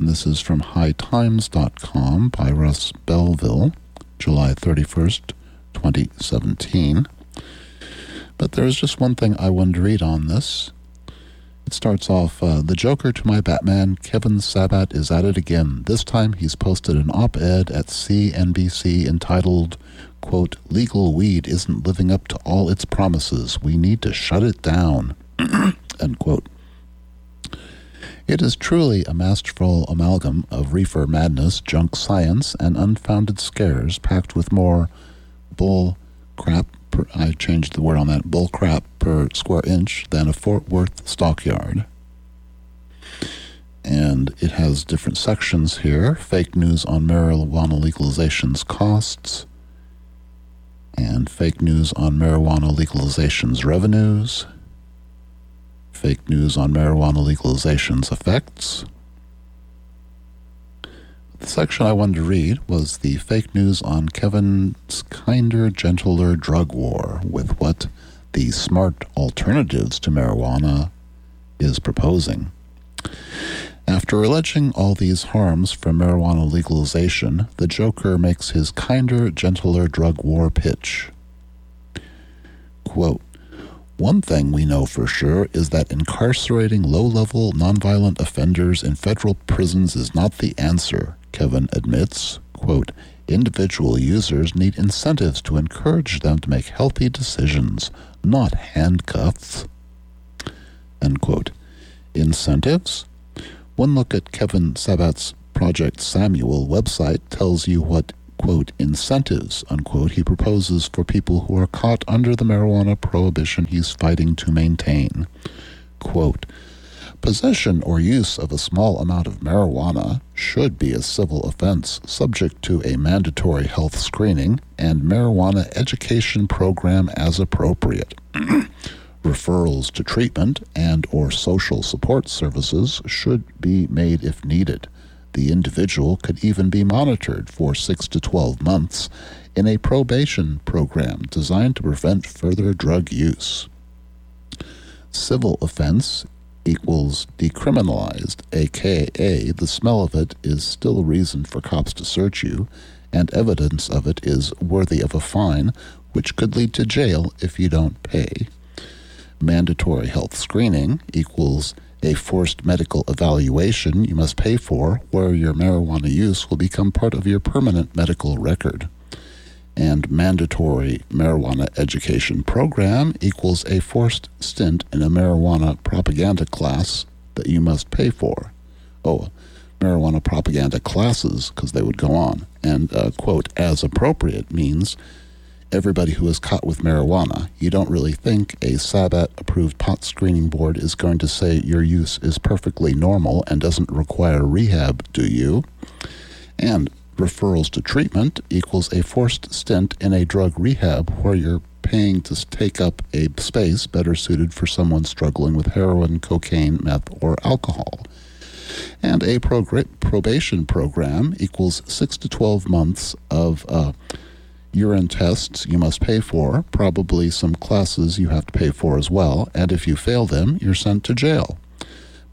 and 0.00 0.08
this 0.08 0.26
is 0.26 0.40
from 0.40 0.60
hightimes.com 0.60 2.28
by 2.30 2.50
Russ 2.50 2.92
Belville, 3.04 3.72
July 4.18 4.54
31st, 4.54 5.32
2017. 5.74 7.06
But 8.38 8.52
there's 8.52 8.76
just 8.76 8.98
one 8.98 9.14
thing 9.14 9.36
I 9.38 9.50
wanted 9.50 9.74
to 9.74 9.82
read 9.82 10.00
on 10.00 10.28
this. 10.28 10.70
It 11.66 11.74
starts 11.74 12.08
off 12.08 12.42
uh, 12.42 12.62
The 12.62 12.74
Joker 12.74 13.12
to 13.12 13.26
my 13.26 13.42
Batman, 13.42 13.96
Kevin 13.96 14.40
Sabat 14.40 14.94
is 14.94 15.10
at 15.10 15.26
it 15.26 15.36
again. 15.36 15.82
This 15.86 16.02
time 16.02 16.32
he's 16.32 16.54
posted 16.54 16.96
an 16.96 17.10
op 17.10 17.36
ed 17.36 17.70
at 17.70 17.88
CNBC 17.88 19.04
entitled, 19.04 19.76
quote, 20.20 20.56
Legal 20.68 21.14
weed 21.14 21.46
isn't 21.48 21.86
living 21.86 22.10
up 22.10 22.28
to 22.28 22.36
all 22.44 22.70
its 22.70 22.84
promises. 22.84 23.62
We 23.62 23.76
need 23.76 24.02
to 24.02 24.12
shut 24.12 24.42
it 24.42 24.62
down, 24.62 25.14
end 26.00 26.18
quote. 26.18 26.48
It 28.26 28.42
is 28.42 28.54
truly 28.54 29.04
a 29.04 29.14
masterful 29.14 29.84
amalgam 29.84 30.46
of 30.52 30.72
reefer 30.72 31.06
madness, 31.06 31.60
junk 31.60 31.96
science, 31.96 32.54
and 32.60 32.76
unfounded 32.76 33.40
scares 33.40 33.98
packed 33.98 34.36
with 34.36 34.52
more 34.52 34.88
bull 35.56 35.98
crap, 36.36 36.66
per, 36.90 37.06
I 37.14 37.32
changed 37.32 37.74
the 37.74 37.82
word 37.82 37.98
on 37.98 38.06
that, 38.06 38.30
bull 38.30 38.48
crap 38.48 38.84
per 39.00 39.28
square 39.34 39.62
inch 39.66 40.06
than 40.10 40.28
a 40.28 40.32
Fort 40.32 40.68
Worth 40.68 41.08
stockyard. 41.08 41.84
And 43.84 44.32
it 44.38 44.52
has 44.52 44.84
different 44.84 45.18
sections 45.18 45.78
here 45.78 46.14
fake 46.14 46.54
news 46.54 46.84
on 46.84 47.08
marijuana 47.08 47.82
legalization's 47.82 48.62
costs, 48.62 49.46
and 50.96 51.28
fake 51.30 51.60
news 51.60 51.92
on 51.94 52.18
marijuana 52.18 52.74
legalization's 52.74 53.64
revenues 53.64 54.46
fake 56.00 56.30
news 56.30 56.56
on 56.56 56.72
marijuana 56.72 57.18
legalization's 57.18 58.10
effects. 58.10 58.86
The 61.40 61.46
section 61.46 61.84
I 61.84 61.92
wanted 61.92 62.14
to 62.14 62.22
read 62.22 62.58
was 62.66 62.98
the 62.98 63.16
fake 63.16 63.54
news 63.54 63.82
on 63.82 64.08
Kevin's 64.08 65.02
kinder, 65.10 65.68
gentler 65.68 66.36
drug 66.36 66.72
war 66.72 67.20
with 67.22 67.60
what 67.60 67.86
the 68.32 68.50
smart 68.50 69.04
alternatives 69.14 70.00
to 70.00 70.10
marijuana 70.10 70.90
is 71.58 71.78
proposing. 71.78 72.50
After 73.86 74.22
alleging 74.22 74.72
all 74.72 74.94
these 74.94 75.24
harms 75.24 75.72
from 75.72 75.98
marijuana 75.98 76.50
legalization, 76.50 77.48
the 77.56 77.66
Joker 77.66 78.16
makes 78.18 78.50
his 78.50 78.70
kinder, 78.70 79.30
gentler 79.30 79.88
drug 79.88 80.22
war 80.24 80.50
pitch. 80.50 81.10
Quote, 82.84 83.20
one 84.00 84.22
thing 84.22 84.50
we 84.50 84.64
know 84.64 84.86
for 84.86 85.06
sure 85.06 85.48
is 85.52 85.68
that 85.70 85.92
incarcerating 85.92 86.82
low 86.82 87.02
level 87.02 87.52
nonviolent 87.52 88.18
offenders 88.18 88.82
in 88.82 88.94
federal 88.94 89.34
prisons 89.46 89.94
is 89.94 90.14
not 90.14 90.38
the 90.38 90.54
answer, 90.56 91.16
Kevin 91.32 91.68
admits. 91.72 92.38
Quote, 92.54 92.92
Individual 93.28 93.98
users 93.98 94.56
need 94.56 94.76
incentives 94.78 95.42
to 95.42 95.56
encourage 95.56 96.20
them 96.20 96.38
to 96.38 96.50
make 96.50 96.66
healthy 96.66 97.08
decisions, 97.08 97.90
not 98.24 98.54
handcuffs. 98.54 99.66
End 101.02 101.20
quote. 101.20 101.50
Incentives? 102.14 103.04
One 103.80 103.94
look 103.94 104.12
at 104.12 104.30
Kevin 104.30 104.74
Sabet's 104.74 105.32
Project 105.54 106.02
Samuel 106.02 106.68
website 106.68 107.20
tells 107.30 107.66
you 107.66 107.80
what 107.80 108.12
quote, 108.36 108.72
incentives, 108.78 109.64
unquote, 109.70 110.10
he 110.10 110.22
proposes 110.22 110.86
for 110.86 111.02
people 111.02 111.46
who 111.46 111.56
are 111.56 111.66
caught 111.66 112.04
under 112.06 112.36
the 112.36 112.44
marijuana 112.44 113.00
prohibition 113.00 113.64
he's 113.64 113.92
fighting 113.92 114.36
to 114.36 114.52
maintain. 114.52 115.26
Quote, 115.98 116.44
Possession 117.22 117.82
or 117.84 117.98
use 117.98 118.38
of 118.38 118.52
a 118.52 118.58
small 118.58 118.98
amount 118.98 119.26
of 119.26 119.40
marijuana 119.40 120.20
should 120.34 120.78
be 120.78 120.92
a 120.92 121.00
civil 121.00 121.40
offense 121.44 122.02
subject 122.04 122.60
to 122.60 122.82
a 122.82 122.98
mandatory 122.98 123.66
health 123.66 123.98
screening 123.98 124.60
and 124.76 125.00
marijuana 125.00 125.74
education 125.74 126.46
program 126.46 127.08
as 127.16 127.40
appropriate. 127.40 128.14
Referrals 129.22 129.90
to 129.92 130.02
treatment 130.02 130.60
and 130.74 131.06
or 131.10 131.30
social 131.30 131.82
support 131.82 132.28
services 132.28 133.02
should 133.06 133.44
be 133.60 133.86
made 133.88 134.24
if 134.24 134.44
needed. 134.44 134.88
The 135.34 135.52
individual 135.52 136.16
could 136.16 136.42
even 136.42 136.70
be 136.70 136.84
monitored 136.84 137.50
for 137.50 137.74
6 137.74 138.08
to 138.08 138.20
12 138.20 138.62
months 138.62 139.10
in 139.54 139.66
a 139.66 139.76
probation 139.78 140.60
program 140.64 141.22
designed 141.30 141.76
to 141.76 141.82
prevent 141.82 142.26
further 142.26 142.72
drug 142.72 143.12
use. 143.12 143.68
Civil 145.10 145.58
offense 145.60 146.24
equals 146.64 147.26
decriminalized, 147.36 148.42
aka 148.52 149.50
the 149.50 149.66
smell 149.66 150.02
of 150.02 150.14
it 150.14 150.34
is 150.42 150.64
still 150.64 150.98
a 150.98 151.04
reason 151.04 151.44
for 151.44 151.60
cops 151.60 151.92
to 151.94 152.04
search 152.04 152.42
you, 152.42 152.68
and 153.12 153.32
evidence 153.34 153.88
of 153.88 154.06
it 154.06 154.24
is 154.24 154.52
worthy 154.60 155.00
of 155.00 155.14
a 155.14 155.20
fine, 155.20 155.72
which 156.12 156.36
could 156.36 156.56
lead 156.56 156.72
to 156.72 156.86
jail 156.86 157.32
if 157.40 157.58
you 157.58 157.68
don't 157.68 158.02
pay. 158.02 158.48
Mandatory 159.40 160.08
health 160.08 160.36
screening 160.36 161.00
equals 161.12 161.74
a 162.02 162.14
forced 162.14 162.64
medical 162.64 163.04
evaluation 163.08 164.04
you 164.04 164.14
must 164.14 164.36
pay 164.36 164.56
for, 164.56 165.00
where 165.10 165.34
your 165.34 165.54
marijuana 165.54 166.10
use 166.10 166.48
will 166.48 166.56
become 166.56 166.92
part 166.92 167.14
of 167.14 167.26
your 167.26 167.40
permanent 167.40 167.94
medical 167.94 168.38
record 168.38 168.88
and 169.76 170.10
mandatory 170.10 171.00
marijuana 171.10 171.66
education 171.78 172.42
program 172.42 173.14
equals 173.20 173.64
a 173.64 173.80
forced 173.80 174.28
stint 174.38 174.84
in 174.92 175.02
a 175.02 175.08
marijuana 175.08 175.82
propaganda 175.82 176.44
class 176.44 177.06
that 177.34 177.46
you 177.46 177.60
must 177.60 177.90
pay 177.90 178.10
for. 178.10 178.52
Oh, 179.04 179.28
marijuana 179.80 180.22
propaganda 180.22 180.80
classes, 180.80 181.50
because 181.54 181.72
they 181.72 181.82
would 181.82 181.96
go 181.96 182.14
on. 182.14 182.46
And, 182.62 182.94
uh, 182.94 183.10
quote, 183.18 183.48
as 183.56 183.82
appropriate 183.82 184.52
means 184.52 184.96
everybody 185.72 186.12
who 186.12 186.26
is 186.28 186.38
caught 186.38 186.66
with 186.66 186.78
marijuana. 186.78 187.48
You 187.58 187.70
don't 187.70 187.90
really 187.90 188.12
think 188.12 188.54
a 188.62 188.78
SABET 188.78 189.28
approved 189.38 189.78
pot 189.78 190.04
screening 190.04 190.48
board 190.48 190.76
is 190.76 190.94
going 190.94 191.18
to 191.18 191.28
say 191.28 191.60
your 191.64 191.82
use 191.82 192.18
is 192.22 192.38
perfectly 192.38 192.94
normal 192.94 193.44
and 193.46 193.60
doesn't 193.60 193.90
require 193.90 194.44
rehab, 194.44 195.10
do 195.12 195.24
you? 195.24 195.64
And 196.58 196.90
referrals 197.16 197.70
to 197.70 197.82
treatment 197.82 198.40
equals 198.50 198.92
a 198.92 199.02
forced 199.02 199.52
stint 199.52 199.94
in 200.00 200.12
a 200.12 200.24
drug 200.24 200.58
rehab 200.58 201.10
where 201.22 201.34
you're 201.34 201.62
paying 201.82 202.20
to 202.22 202.46
take 202.46 202.80
up 202.80 203.02
a 203.12 203.28
space 203.38 203.86
better 203.86 204.14
suited 204.14 204.52
for 204.52 204.66
someone 204.66 205.04
struggling 205.04 205.54
with 205.54 205.66
heroin, 205.66 206.20
cocaine, 206.20 206.78
meth, 206.82 207.08
or 207.22 207.36
alcohol. 207.44 208.00
And 209.02 209.22
a 209.22 209.40
probation 209.40 210.66
program 210.66 211.34
equals 211.38 211.82
6 211.86 212.16
to 212.18 212.28
12 212.28 212.68
months 212.68 213.16
of 213.30 213.66
uh, 213.68 213.92
urine 214.72 215.08
tests 215.08 215.66
you 215.66 215.78
must 215.78 216.00
pay 216.00 216.20
for, 216.20 216.64
probably 216.70 217.30
some 217.30 217.54
classes 217.54 218.18
you 218.18 218.28
have 218.28 218.46
to 218.46 218.58
pay 218.58 218.70
for 218.70 218.98
as 218.98 219.10
well, 219.10 219.48
and 219.54 219.72
if 219.72 219.86
you 219.86 219.96
fail 219.96 220.26
them, 220.26 220.58
you're 220.60 220.74
sent 220.74 221.04
to 221.04 221.14
jail. 221.14 221.58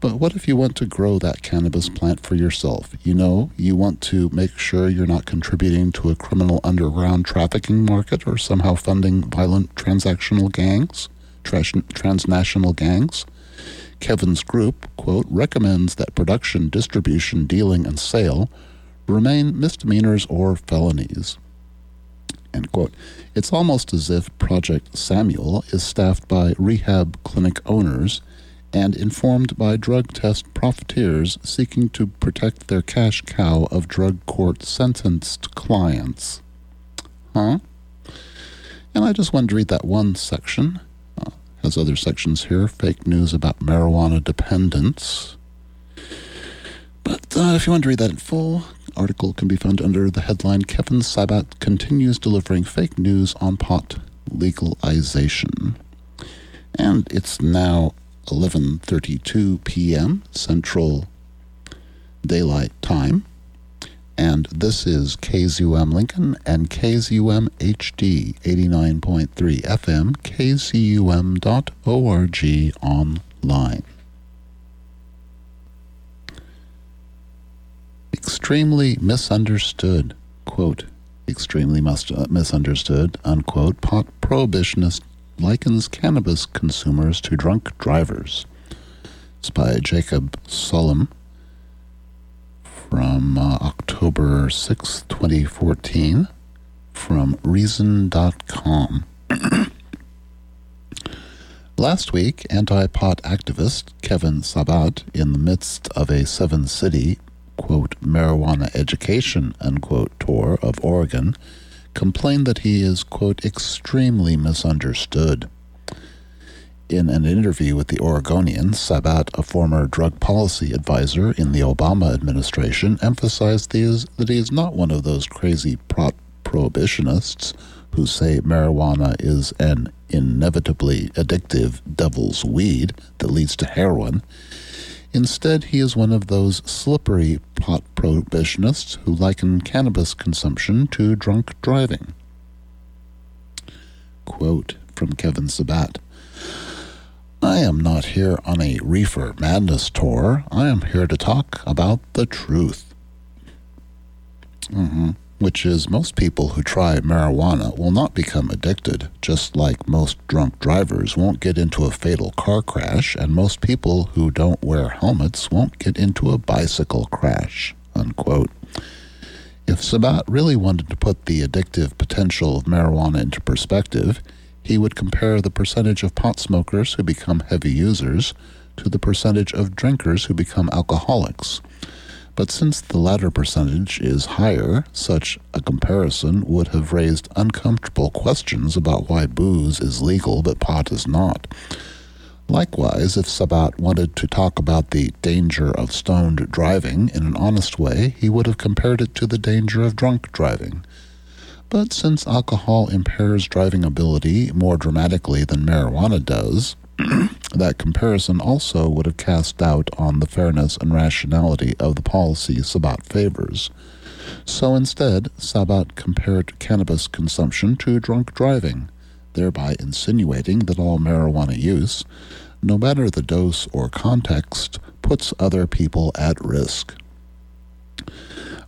But 0.00 0.14
what 0.14 0.36
if 0.36 0.46
you 0.46 0.54
want 0.54 0.76
to 0.76 0.86
grow 0.86 1.18
that 1.18 1.42
cannabis 1.42 1.88
plant 1.88 2.20
for 2.20 2.36
yourself? 2.36 2.94
You 3.02 3.14
know, 3.14 3.50
you 3.56 3.74
want 3.74 4.00
to 4.02 4.30
make 4.32 4.56
sure 4.56 4.88
you're 4.88 5.06
not 5.06 5.26
contributing 5.26 5.90
to 5.92 6.10
a 6.10 6.14
criminal 6.14 6.60
underground 6.62 7.26
trafficking 7.26 7.84
market 7.84 8.24
or 8.24 8.38
somehow 8.38 8.76
funding 8.76 9.22
violent 9.22 9.74
transactional 9.74 10.52
gangs, 10.52 11.08
transnational 11.42 12.74
gangs. 12.74 13.26
Kevin's 13.98 14.44
group, 14.44 14.86
quote, 14.96 15.26
recommends 15.28 15.96
that 15.96 16.14
production, 16.14 16.68
distribution, 16.68 17.46
dealing, 17.46 17.84
and 17.84 17.98
sale 17.98 18.48
remain 19.08 19.58
misdemeanors 19.58 20.26
or 20.26 20.54
felonies. 20.54 21.38
End 22.58 22.72
quote. 22.72 22.92
It's 23.36 23.52
almost 23.52 23.94
as 23.94 24.10
if 24.10 24.36
Project 24.40 24.98
Samuel 24.98 25.64
is 25.68 25.84
staffed 25.84 26.26
by 26.26 26.56
rehab 26.58 27.16
clinic 27.22 27.60
owners 27.64 28.20
and 28.72 28.96
informed 28.96 29.56
by 29.56 29.76
drug 29.76 30.12
test 30.12 30.52
profiteers 30.54 31.38
seeking 31.44 31.88
to 31.90 32.08
protect 32.08 32.66
their 32.66 32.82
cash 32.82 33.22
cow 33.22 33.68
of 33.70 33.86
drug 33.86 34.26
court 34.26 34.64
sentenced 34.64 35.54
clients. 35.54 36.42
Huh? 37.32 37.60
And 38.92 39.04
I 39.04 39.12
just 39.12 39.32
wanted 39.32 39.50
to 39.50 39.54
read 39.54 39.68
that 39.68 39.84
one 39.84 40.16
section. 40.16 40.80
Uh, 41.16 41.30
has 41.62 41.78
other 41.78 41.94
sections 41.94 42.46
here 42.46 42.66
fake 42.66 43.06
news 43.06 43.32
about 43.32 43.60
marijuana 43.60 44.22
dependence. 44.22 45.36
But 47.04 47.36
uh, 47.36 47.54
if 47.54 47.68
you 47.68 47.70
want 47.70 47.84
to 47.84 47.88
read 47.88 48.00
that 48.00 48.10
in 48.10 48.16
full, 48.16 48.64
article 48.98 49.32
can 49.32 49.48
be 49.48 49.56
found 49.56 49.80
under 49.80 50.10
the 50.10 50.22
headline 50.22 50.62
Kevin 50.62 51.00
Sabet 51.00 51.58
continues 51.60 52.18
delivering 52.18 52.64
fake 52.64 52.98
news 52.98 53.34
on 53.40 53.56
pot 53.56 53.98
legalization. 54.30 55.76
And 56.74 57.06
it's 57.10 57.40
now 57.40 57.94
11:32 58.26 59.64
p.m. 59.64 60.22
Central 60.32 61.06
Daylight 62.26 62.72
Time. 62.82 63.24
And 64.18 64.46
this 64.46 64.86
is 64.86 65.16
KZUM 65.16 65.92
Lincoln 65.92 66.36
and 66.44 66.68
KZUM 66.68 67.48
HD 67.60 68.34
89.3 68.40 69.62
FM, 69.62 70.16
kzum.org 70.26 71.44
online. 72.82 73.84
Extremely 78.18 78.98
misunderstood, 79.00 80.14
quote, 80.44 80.86
extremely 81.28 81.80
uh, 81.80 82.26
misunderstood, 82.28 83.16
unquote, 83.24 83.80
pot 83.80 84.06
prohibitionist 84.20 85.02
likens 85.38 85.86
cannabis 85.86 86.44
consumers 86.44 87.20
to 87.20 87.36
drunk 87.36 87.78
drivers. 87.78 88.44
It's 89.38 89.50
by 89.50 89.78
Jacob 89.78 90.36
Sullum 90.48 91.06
from 92.64 93.38
uh, 93.38 93.58
October 93.60 94.50
6, 94.50 95.04
2014, 95.08 96.26
from 96.92 97.38
Reason.com. 97.44 99.04
Last 101.76 102.12
week, 102.12 102.44
anti 102.50 102.88
pot 102.88 103.22
activist 103.22 103.92
Kevin 104.02 104.40
Sabet, 104.40 105.04
in 105.14 105.32
the 105.32 105.38
midst 105.38 105.86
of 105.92 106.10
a 106.10 106.26
seven 106.26 106.66
city, 106.66 107.20
quote, 107.58 108.00
marijuana 108.00 108.74
education, 108.74 109.54
unquote, 109.60 110.10
tour 110.18 110.58
of 110.62 110.82
Oregon, 110.82 111.36
complained 111.92 112.46
that 112.46 112.60
he 112.60 112.82
is, 112.82 113.02
quote, 113.02 113.44
extremely 113.44 114.36
misunderstood. 114.36 115.50
In 116.88 117.10
an 117.10 117.26
interview 117.26 117.76
with 117.76 117.88
the 117.88 118.00
Oregonian, 118.00 118.70
Sabet, 118.70 119.28
a 119.38 119.42
former 119.42 119.86
drug 119.86 120.20
policy 120.20 120.72
advisor 120.72 121.32
in 121.32 121.52
the 121.52 121.60
Obama 121.60 122.14
administration, 122.14 122.98
emphasized 123.02 123.72
that 123.72 124.28
he 124.30 124.38
is 124.38 124.50
not 124.50 124.74
one 124.74 124.90
of 124.90 125.02
those 125.02 125.26
crazy 125.26 125.76
pro- 125.88 126.12
prohibitionists 126.44 127.52
who 127.94 128.06
say 128.06 128.40
marijuana 128.40 129.16
is 129.18 129.52
an 129.58 129.92
inevitably 130.08 131.08
addictive 131.10 131.80
devil's 131.94 132.44
weed 132.44 132.94
that 133.18 133.30
leads 133.30 133.56
to 133.56 133.66
heroin. 133.66 134.22
Instead, 135.12 135.64
he 135.64 135.78
is 135.78 135.96
one 135.96 136.12
of 136.12 136.26
those 136.26 136.58
slippery 136.66 137.40
pot 137.56 137.82
prohibitionists 137.96 138.96
who 138.98 139.14
liken 139.14 139.60
cannabis 139.60 140.14
consumption 140.14 140.86
to 140.88 141.16
drunk 141.16 141.60
driving. 141.62 142.12
Quote 144.24 144.74
from 144.94 145.14
Kevin 145.14 145.46
Sabet 145.46 145.96
I 147.42 147.58
am 147.58 147.80
not 147.80 148.04
here 148.06 148.38
on 148.44 148.60
a 148.60 148.78
reefer 148.82 149.34
madness 149.40 149.88
tour. 149.90 150.44
I 150.50 150.68
am 150.68 150.82
here 150.82 151.06
to 151.06 151.16
talk 151.16 151.62
about 151.66 152.00
the 152.12 152.26
truth. 152.26 152.94
Mm-hmm 154.70 155.12
which 155.38 155.64
is 155.64 155.88
most 155.88 156.16
people 156.16 156.48
who 156.48 156.62
try 156.62 156.96
marijuana 156.98 157.76
will 157.78 157.90
not 157.90 158.14
become 158.14 158.50
addicted, 158.50 159.08
just 159.22 159.54
like 159.54 159.88
most 159.88 160.18
drunk 160.26 160.58
drivers 160.58 161.16
won't 161.16 161.40
get 161.40 161.56
into 161.56 161.84
a 161.84 161.90
fatal 161.90 162.32
car 162.32 162.62
crash, 162.62 163.14
and 163.14 163.34
most 163.34 163.60
people 163.60 164.04
who 164.14 164.30
don't 164.30 164.62
wear 164.64 164.88
helmets 164.88 165.50
won't 165.50 165.78
get 165.78 165.96
into 165.98 166.30
a 166.30 166.38
bicycle 166.38 167.06
crash. 167.06 167.74
Unquote. 167.94 168.50
If 169.66 169.82
Sabet 169.82 170.22
really 170.26 170.56
wanted 170.56 170.88
to 170.88 170.96
put 170.96 171.26
the 171.26 171.42
addictive 171.42 171.96
potential 171.98 172.56
of 172.56 172.64
marijuana 172.64 173.20
into 173.20 173.40
perspective, 173.40 174.22
he 174.62 174.78
would 174.78 174.96
compare 174.96 175.40
the 175.40 175.50
percentage 175.50 176.02
of 176.02 176.14
pot 176.14 176.40
smokers 176.40 176.94
who 176.94 177.02
become 177.02 177.40
heavy 177.40 177.70
users 177.70 178.34
to 178.78 178.88
the 178.88 178.98
percentage 178.98 179.52
of 179.52 179.76
drinkers 179.76 180.24
who 180.24 180.34
become 180.34 180.68
alcoholics. 180.72 181.60
But 182.38 182.52
since 182.52 182.80
the 182.80 182.98
latter 182.98 183.32
percentage 183.32 184.00
is 184.00 184.38
higher, 184.38 184.84
such 184.92 185.40
a 185.54 185.60
comparison 185.60 186.44
would 186.46 186.68
have 186.68 186.92
raised 186.92 187.26
uncomfortable 187.34 188.12
questions 188.12 188.76
about 188.76 189.08
why 189.08 189.26
booze 189.26 189.80
is 189.80 190.02
legal 190.02 190.42
but 190.42 190.60
pot 190.60 190.92
is 190.92 191.04
not. 191.04 191.48
Likewise, 192.48 193.16
if 193.16 193.26
Sabet 193.26 193.80
wanted 193.80 194.14
to 194.14 194.28
talk 194.28 194.56
about 194.56 194.92
the 194.92 195.12
danger 195.20 195.72
of 195.72 195.90
stoned 195.90 196.48
driving 196.52 197.08
in 197.12 197.26
an 197.26 197.34
honest 197.34 197.80
way, 197.80 198.14
he 198.16 198.28
would 198.28 198.46
have 198.46 198.56
compared 198.56 199.00
it 199.00 199.16
to 199.16 199.26
the 199.26 199.36
danger 199.36 199.82
of 199.82 199.96
drunk 199.96 200.30
driving. 200.30 200.84
But 201.70 201.92
since 201.92 202.24
alcohol 202.24 202.88
impairs 202.88 203.48
driving 203.48 203.84
ability 203.84 204.52
more 204.52 204.76
dramatically 204.76 205.42
than 205.42 205.66
marijuana 205.66 206.24
does, 206.24 206.76
That 207.54 207.78
comparison 207.78 208.40
also 208.40 208.88
would 208.88 209.06
have 209.06 209.16
cast 209.16 209.56
doubt 209.56 209.88
on 209.96 210.20
the 210.20 210.26
fairness 210.26 210.76
and 210.76 210.92
rationality 210.92 211.74
of 211.80 211.96
the 211.96 212.02
policy 212.02 212.56
Sabet 212.56 213.04
favors. 213.04 213.70
So 214.44 214.74
instead, 214.74 215.24
Sabet 215.38 215.94
compared 215.94 216.58
cannabis 216.58 217.06
consumption 217.06 217.76
to 217.76 218.00
drunk 218.00 218.34
driving, 218.34 218.90
thereby 219.32 219.76
insinuating 219.80 220.60
that 220.60 220.78
all 220.78 220.98
marijuana 220.98 221.56
use, 221.56 222.04
no 222.62 222.76
matter 222.76 223.08
the 223.08 223.22
dose 223.22 223.66
or 223.72 223.88
context, 223.88 224.78
puts 225.00 225.32
other 225.38 225.66
people 225.66 226.12
at 226.16 226.44
risk. 226.44 226.94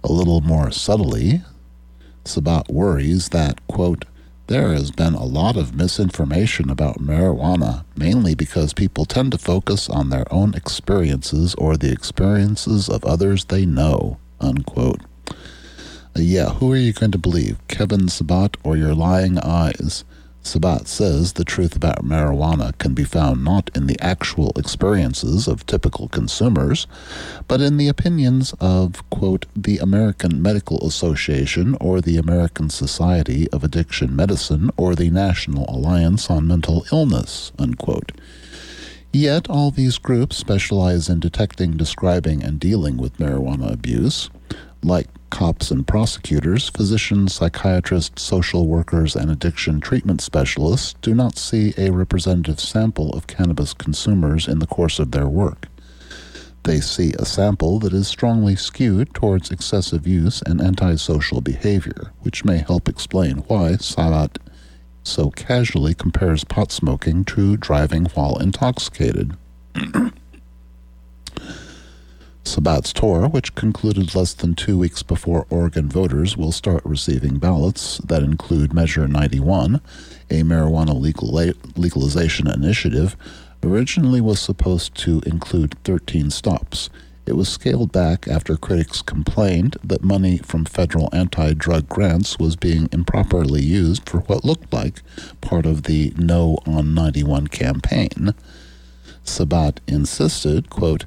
A 0.02 0.10
little 0.10 0.40
more 0.40 0.70
subtly, 0.70 1.42
Sabet 2.24 2.70
worries 2.70 3.28
that, 3.30 3.64
quote, 3.66 4.04
there 4.50 4.72
has 4.72 4.90
been 4.90 5.14
a 5.14 5.24
lot 5.24 5.56
of 5.56 5.76
misinformation 5.76 6.70
about 6.70 6.98
marijuana, 6.98 7.84
mainly 7.94 8.34
because 8.34 8.74
people 8.74 9.04
tend 9.04 9.30
to 9.30 9.38
focus 9.38 9.88
on 9.88 10.10
their 10.10 10.26
own 10.32 10.54
experiences 10.54 11.54
or 11.54 11.76
the 11.76 11.92
experiences 11.92 12.88
of 12.88 13.04
others 13.04 13.44
they 13.44 13.64
know. 13.64 14.18
Unquote. 14.40 15.02
Uh, 15.28 15.34
yeah, 16.16 16.48
who 16.54 16.72
are 16.72 16.76
you 16.76 16.92
going 16.92 17.12
to 17.12 17.18
believe, 17.18 17.58
Kevin 17.68 18.08
Sabet 18.08 18.56
or 18.64 18.76
your 18.76 18.92
lying 18.92 19.38
eyes? 19.38 20.02
Sabet 20.42 20.86
says 20.86 21.34
the 21.34 21.44
truth 21.44 21.76
about 21.76 22.04
marijuana 22.04 22.76
can 22.78 22.94
be 22.94 23.04
found 23.04 23.44
not 23.44 23.70
in 23.74 23.86
the 23.86 24.00
actual 24.00 24.52
experiences 24.56 25.46
of 25.46 25.66
typical 25.66 26.08
consumers, 26.08 26.86
but 27.46 27.60
in 27.60 27.76
the 27.76 27.88
opinions 27.88 28.54
of, 28.58 29.08
quote, 29.10 29.46
the 29.54 29.78
American 29.78 30.40
Medical 30.40 30.84
Association 30.86 31.76
or 31.80 32.00
the 32.00 32.16
American 32.16 32.70
Society 32.70 33.48
of 33.50 33.62
Addiction 33.62 34.16
Medicine 34.16 34.70
or 34.76 34.94
the 34.94 35.10
National 35.10 35.68
Alliance 35.68 36.30
on 36.30 36.48
Mental 36.48 36.84
Illness, 36.90 37.52
unquote. 37.58 38.12
Yet 39.12 39.50
all 39.50 39.70
these 39.70 39.98
groups 39.98 40.36
specialize 40.36 41.08
in 41.08 41.20
detecting, 41.20 41.76
describing, 41.76 42.42
and 42.42 42.58
dealing 42.58 42.96
with 42.96 43.18
marijuana 43.18 43.72
abuse. 43.72 44.30
Like 44.82 45.08
cops 45.30 45.70
and 45.70 45.86
prosecutors, 45.86 46.68
physicians, 46.68 47.32
psychiatrists, 47.34 48.22
social 48.22 48.66
workers, 48.66 49.16
and 49.16 49.30
addiction 49.30 49.80
treatment 49.80 50.20
specialists 50.20 50.94
do 51.00 51.14
not 51.14 51.38
see 51.38 51.72
a 51.78 51.90
representative 51.90 52.60
sample 52.60 53.10
of 53.10 53.26
cannabis 53.26 53.72
consumers 53.72 54.46
in 54.46 54.58
the 54.58 54.66
course 54.66 54.98
of 54.98 55.12
their 55.12 55.28
work. 55.28 55.68
They 56.64 56.80
see 56.80 57.14
a 57.18 57.24
sample 57.24 57.78
that 57.78 57.94
is 57.94 58.06
strongly 58.06 58.54
skewed 58.56 59.14
towards 59.14 59.50
excessive 59.50 60.06
use 60.06 60.42
and 60.42 60.60
antisocial 60.60 61.40
behavior, 61.40 62.12
which 62.20 62.44
may 62.44 62.58
help 62.58 62.88
explain 62.88 63.38
why 63.48 63.72
Sabet 63.72 64.36
so 65.02 65.30
casually 65.30 65.94
compares 65.94 66.44
pot 66.44 66.70
smoking 66.70 67.24
to 67.24 67.56
driving 67.56 68.04
while 68.14 68.36
intoxicated. 68.38 69.36
Sabet's 72.44 72.92
tour, 72.92 73.28
which 73.28 73.54
concluded 73.54 74.14
less 74.14 74.32
than 74.34 74.54
two 74.54 74.78
weeks 74.78 75.02
before 75.02 75.46
Oregon 75.50 75.88
voters 75.88 76.36
will 76.36 76.52
start 76.52 76.82
receiving 76.84 77.38
ballots 77.38 77.98
that 77.98 78.22
include 78.22 78.72
Measure 78.72 79.06
91, 79.06 79.80
a 80.30 80.42
marijuana 80.42 80.98
legal 80.98 81.30
legalization 81.76 82.48
initiative, 82.48 83.16
originally 83.62 84.20
was 84.20 84.40
supposed 84.40 84.94
to 84.96 85.20
include 85.26 85.76
13 85.84 86.30
stops. 86.30 86.88
It 87.26 87.36
was 87.36 87.48
scaled 87.48 87.92
back 87.92 88.26
after 88.26 88.56
critics 88.56 89.02
complained 89.02 89.76
that 89.84 90.02
money 90.02 90.38
from 90.38 90.64
federal 90.64 91.10
anti 91.12 91.52
drug 91.52 91.88
grants 91.88 92.38
was 92.38 92.56
being 92.56 92.88
improperly 92.90 93.62
used 93.62 94.08
for 94.08 94.20
what 94.20 94.44
looked 94.44 94.72
like 94.72 95.02
part 95.40 95.66
of 95.66 95.84
the 95.84 96.12
No 96.16 96.58
on 96.66 96.94
91 96.94 97.48
campaign. 97.48 98.34
Sabet 99.24 99.78
insisted, 99.86 100.70
quote, 100.70 101.04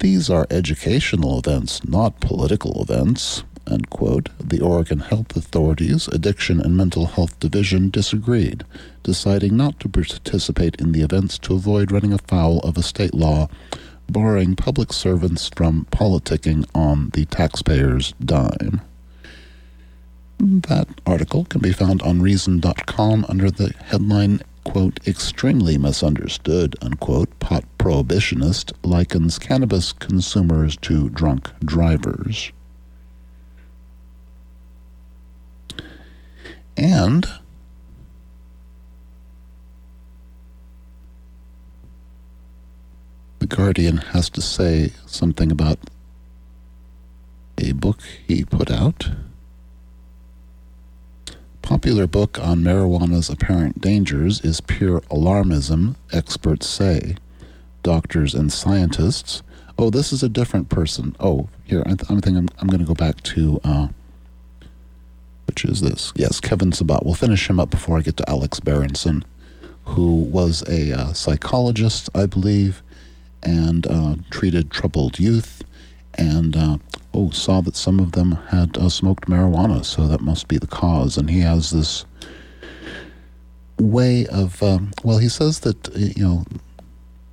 these 0.00 0.28
are 0.30 0.46
educational 0.50 1.38
events, 1.38 1.84
not 1.86 2.20
political 2.20 2.82
events. 2.82 3.44
Unquote. 3.66 4.30
The 4.40 4.60
Oregon 4.60 4.98
Health 4.98 5.36
Authority's 5.36 6.08
Addiction 6.08 6.60
and 6.60 6.76
Mental 6.76 7.06
Health 7.06 7.38
Division 7.38 7.90
disagreed, 7.90 8.64
deciding 9.02 9.56
not 9.56 9.78
to 9.80 9.88
participate 9.88 10.76
in 10.76 10.92
the 10.92 11.02
events 11.02 11.38
to 11.40 11.54
avoid 11.54 11.92
running 11.92 12.12
afoul 12.12 12.58
of 12.60 12.76
a 12.76 12.82
state 12.82 13.14
law 13.14 13.48
barring 14.08 14.56
public 14.56 14.92
servants 14.92 15.50
from 15.54 15.86
politicking 15.92 16.68
on 16.74 17.10
the 17.10 17.26
taxpayer's 17.26 18.12
dime. 18.24 18.80
That 20.40 20.88
article 21.06 21.44
can 21.44 21.60
be 21.60 21.72
found 21.72 22.02
on 22.02 22.22
Reason.com 22.22 23.26
under 23.28 23.50
the 23.50 23.72
headline 23.84 24.40
quote, 24.64 25.00
extremely 25.06 25.78
misunderstood, 25.78 26.76
unquote, 26.82 27.38
pot 27.38 27.64
prohibitionist 27.78 28.72
likens 28.82 29.38
cannabis 29.38 29.92
consumers 29.92 30.76
to 30.76 31.08
drunk 31.10 31.50
drivers. 31.60 32.52
And 36.76 37.26
The 43.38 43.46
Guardian 43.46 43.96
has 43.96 44.28
to 44.30 44.42
say 44.42 44.92
something 45.06 45.50
about 45.50 45.78
a 47.56 47.72
book 47.72 48.00
he 48.26 48.44
put 48.44 48.70
out 48.70 49.08
popular 51.62 52.06
book 52.06 52.38
on 52.40 52.62
marijuana's 52.62 53.28
apparent 53.28 53.80
dangers 53.80 54.40
is 54.42 54.60
pure 54.60 55.00
alarmism, 55.02 55.96
experts 56.12 56.66
say. 56.66 57.16
Doctors 57.82 58.34
and 58.34 58.52
scientists. 58.52 59.42
Oh, 59.78 59.90
this 59.90 60.12
is 60.12 60.22
a 60.22 60.28
different 60.28 60.68
person. 60.68 61.16
Oh, 61.20 61.48
here, 61.64 61.82
I, 61.86 61.94
th- 61.94 62.10
I 62.10 62.20
think 62.20 62.36
I'm, 62.36 62.48
I'm 62.58 62.68
going 62.68 62.80
to 62.80 62.86
go 62.86 62.94
back 62.94 63.22
to, 63.22 63.60
uh, 63.64 63.88
which 65.46 65.64
is 65.64 65.80
this. 65.80 66.12
Yes, 66.14 66.40
Kevin 66.40 66.70
Sabet. 66.72 67.04
We'll 67.04 67.14
finish 67.14 67.48
him 67.48 67.58
up 67.58 67.70
before 67.70 67.96
I 67.96 68.02
get 68.02 68.16
to 68.18 68.28
Alex 68.28 68.60
Berenson, 68.60 69.24
who 69.84 70.14
was 70.24 70.62
a 70.68 70.92
uh, 70.92 71.12
psychologist, 71.12 72.10
I 72.14 72.26
believe, 72.26 72.82
and 73.42 73.86
uh, 73.86 74.16
treated 74.30 74.70
troubled 74.70 75.18
youth 75.18 75.59
and 76.20 76.56
uh, 76.56 76.78
oh, 77.14 77.30
saw 77.30 77.60
that 77.62 77.74
some 77.74 77.98
of 77.98 78.12
them 78.12 78.32
had 78.48 78.76
uh, 78.76 78.88
smoked 78.88 79.28
marijuana, 79.28 79.84
so 79.84 80.06
that 80.06 80.20
must 80.20 80.46
be 80.46 80.58
the 80.58 80.66
cause. 80.66 81.16
And 81.16 81.28
he 81.30 81.40
has 81.40 81.70
this 81.70 82.04
way 83.78 84.26
of, 84.26 84.62
um, 84.62 84.92
well, 85.02 85.18
he 85.18 85.28
says 85.28 85.60
that, 85.60 85.88
uh, 85.88 85.98
you 85.98 86.22
know, 86.22 86.44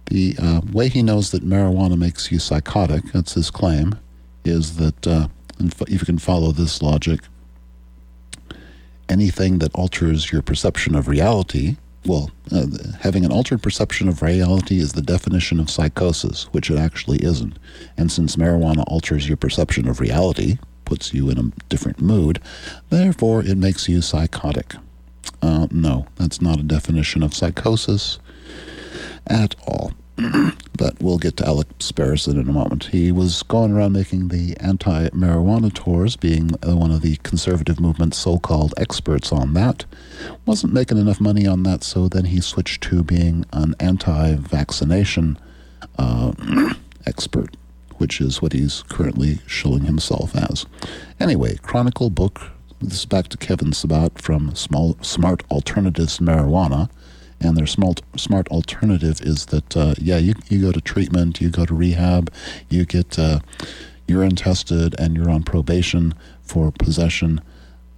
the 0.05 0.35
uh, 0.41 0.61
way 0.71 0.87
he 0.87 1.03
knows 1.03 1.31
that 1.31 1.43
marijuana 1.43 1.97
makes 1.97 2.31
you 2.31 2.39
psychotic, 2.39 3.03
that's 3.11 3.33
his 3.33 3.51
claim, 3.51 3.99
is 4.45 4.77
that 4.77 5.05
uh, 5.05 5.27
if 5.59 5.89
you 5.89 5.99
can 5.99 6.17
follow 6.17 6.51
this 6.53 6.81
logic, 6.81 7.19
anything 9.09 9.59
that 9.59 9.75
alters 9.75 10.31
your 10.31 10.41
perception 10.41 10.95
of 10.95 11.09
reality 11.09 11.75
well, 12.07 12.31
uh, 12.51 12.65
having 13.01 13.25
an 13.25 13.31
altered 13.31 13.61
perception 13.61 14.07
of 14.07 14.21
reality 14.21 14.79
is 14.79 14.93
the 14.93 15.01
definition 15.01 15.59
of 15.59 15.69
psychosis, 15.69 16.45
which 16.53 16.71
it 16.71 16.79
actually 16.79 17.23
isn't. 17.23 17.59
And 17.97 18.11
since 18.11 18.37
marijuana 18.37 18.83
alters 18.87 19.27
your 19.27 19.37
perception 19.37 19.87
of 19.87 19.99
reality, 19.99 20.57
puts 20.85 21.13
you 21.13 21.29
in 21.29 21.37
a 21.37 21.51
different 21.67 22.01
mood, 22.01 22.41
therefore 22.89 23.43
it 23.43 23.57
makes 23.57 23.89
you 23.89 24.01
psychotic. 24.01 24.73
Uh, 25.41 25.67
no, 25.69 26.07
that's 26.15 26.41
not 26.41 26.59
a 26.59 26.63
definition 26.63 27.21
of 27.21 27.33
psychosis 27.33 28.19
at 29.27 29.55
all. 29.67 29.91
but 30.77 30.99
we'll 30.99 31.19
get 31.19 31.37
to 31.37 31.45
Alex 31.45 31.91
Berenson 31.91 32.39
in 32.39 32.49
a 32.49 32.51
moment. 32.51 32.85
He 32.85 33.11
was 33.11 33.43
going 33.43 33.71
around 33.71 33.93
making 33.93 34.29
the 34.29 34.57
anti 34.59 35.09
marijuana 35.09 35.71
tours, 35.71 36.15
being 36.15 36.49
one 36.63 36.91
of 36.91 37.01
the 37.01 37.17
conservative 37.17 37.79
movement's 37.79 38.17
so 38.17 38.39
called 38.39 38.73
experts 38.77 39.31
on 39.31 39.53
that. 39.53 39.85
Wasn't 40.45 40.73
making 40.73 40.97
enough 40.97 41.21
money 41.21 41.45
on 41.45 41.63
that, 41.63 41.83
so 41.83 42.07
then 42.07 42.25
he 42.25 42.41
switched 42.41 42.81
to 42.83 43.03
being 43.03 43.45
an 43.53 43.75
anti 43.79 44.35
vaccination 44.35 45.37
uh, 45.99 46.33
expert, 47.05 47.55
which 47.97 48.19
is 48.19 48.41
what 48.41 48.53
he's 48.53 48.83
currently 48.83 49.39
showing 49.45 49.83
himself 49.83 50.35
as. 50.35 50.65
Anyway, 51.19 51.57
Chronicle 51.57 52.09
book. 52.09 52.51
This 52.79 52.99
is 52.99 53.05
back 53.05 53.27
to 53.29 53.37
Kevin 53.37 53.71
Sabet 53.71 54.21
from 54.21 54.53
Small, 54.53 54.97
Smart 55.01 55.43
Alternatives 55.49 56.19
Marijuana 56.19 56.89
and 57.39 57.55
their 57.55 57.67
smart 57.67 58.01
smart 58.15 58.47
alternative 58.49 59.21
is 59.21 59.47
that 59.47 59.77
uh, 59.77 59.93
yeah 59.97 60.17
you 60.17 60.33
you 60.49 60.61
go 60.61 60.71
to 60.71 60.81
treatment 60.81 61.39
you 61.41 61.49
go 61.49 61.65
to 61.65 61.73
rehab 61.73 62.31
you 62.69 62.85
get 62.85 63.17
uh, 63.19 63.39
urine 64.07 64.35
tested 64.35 64.95
and 64.99 65.15
you're 65.15 65.29
on 65.29 65.43
probation 65.43 66.13
for 66.41 66.71
possession 66.71 67.41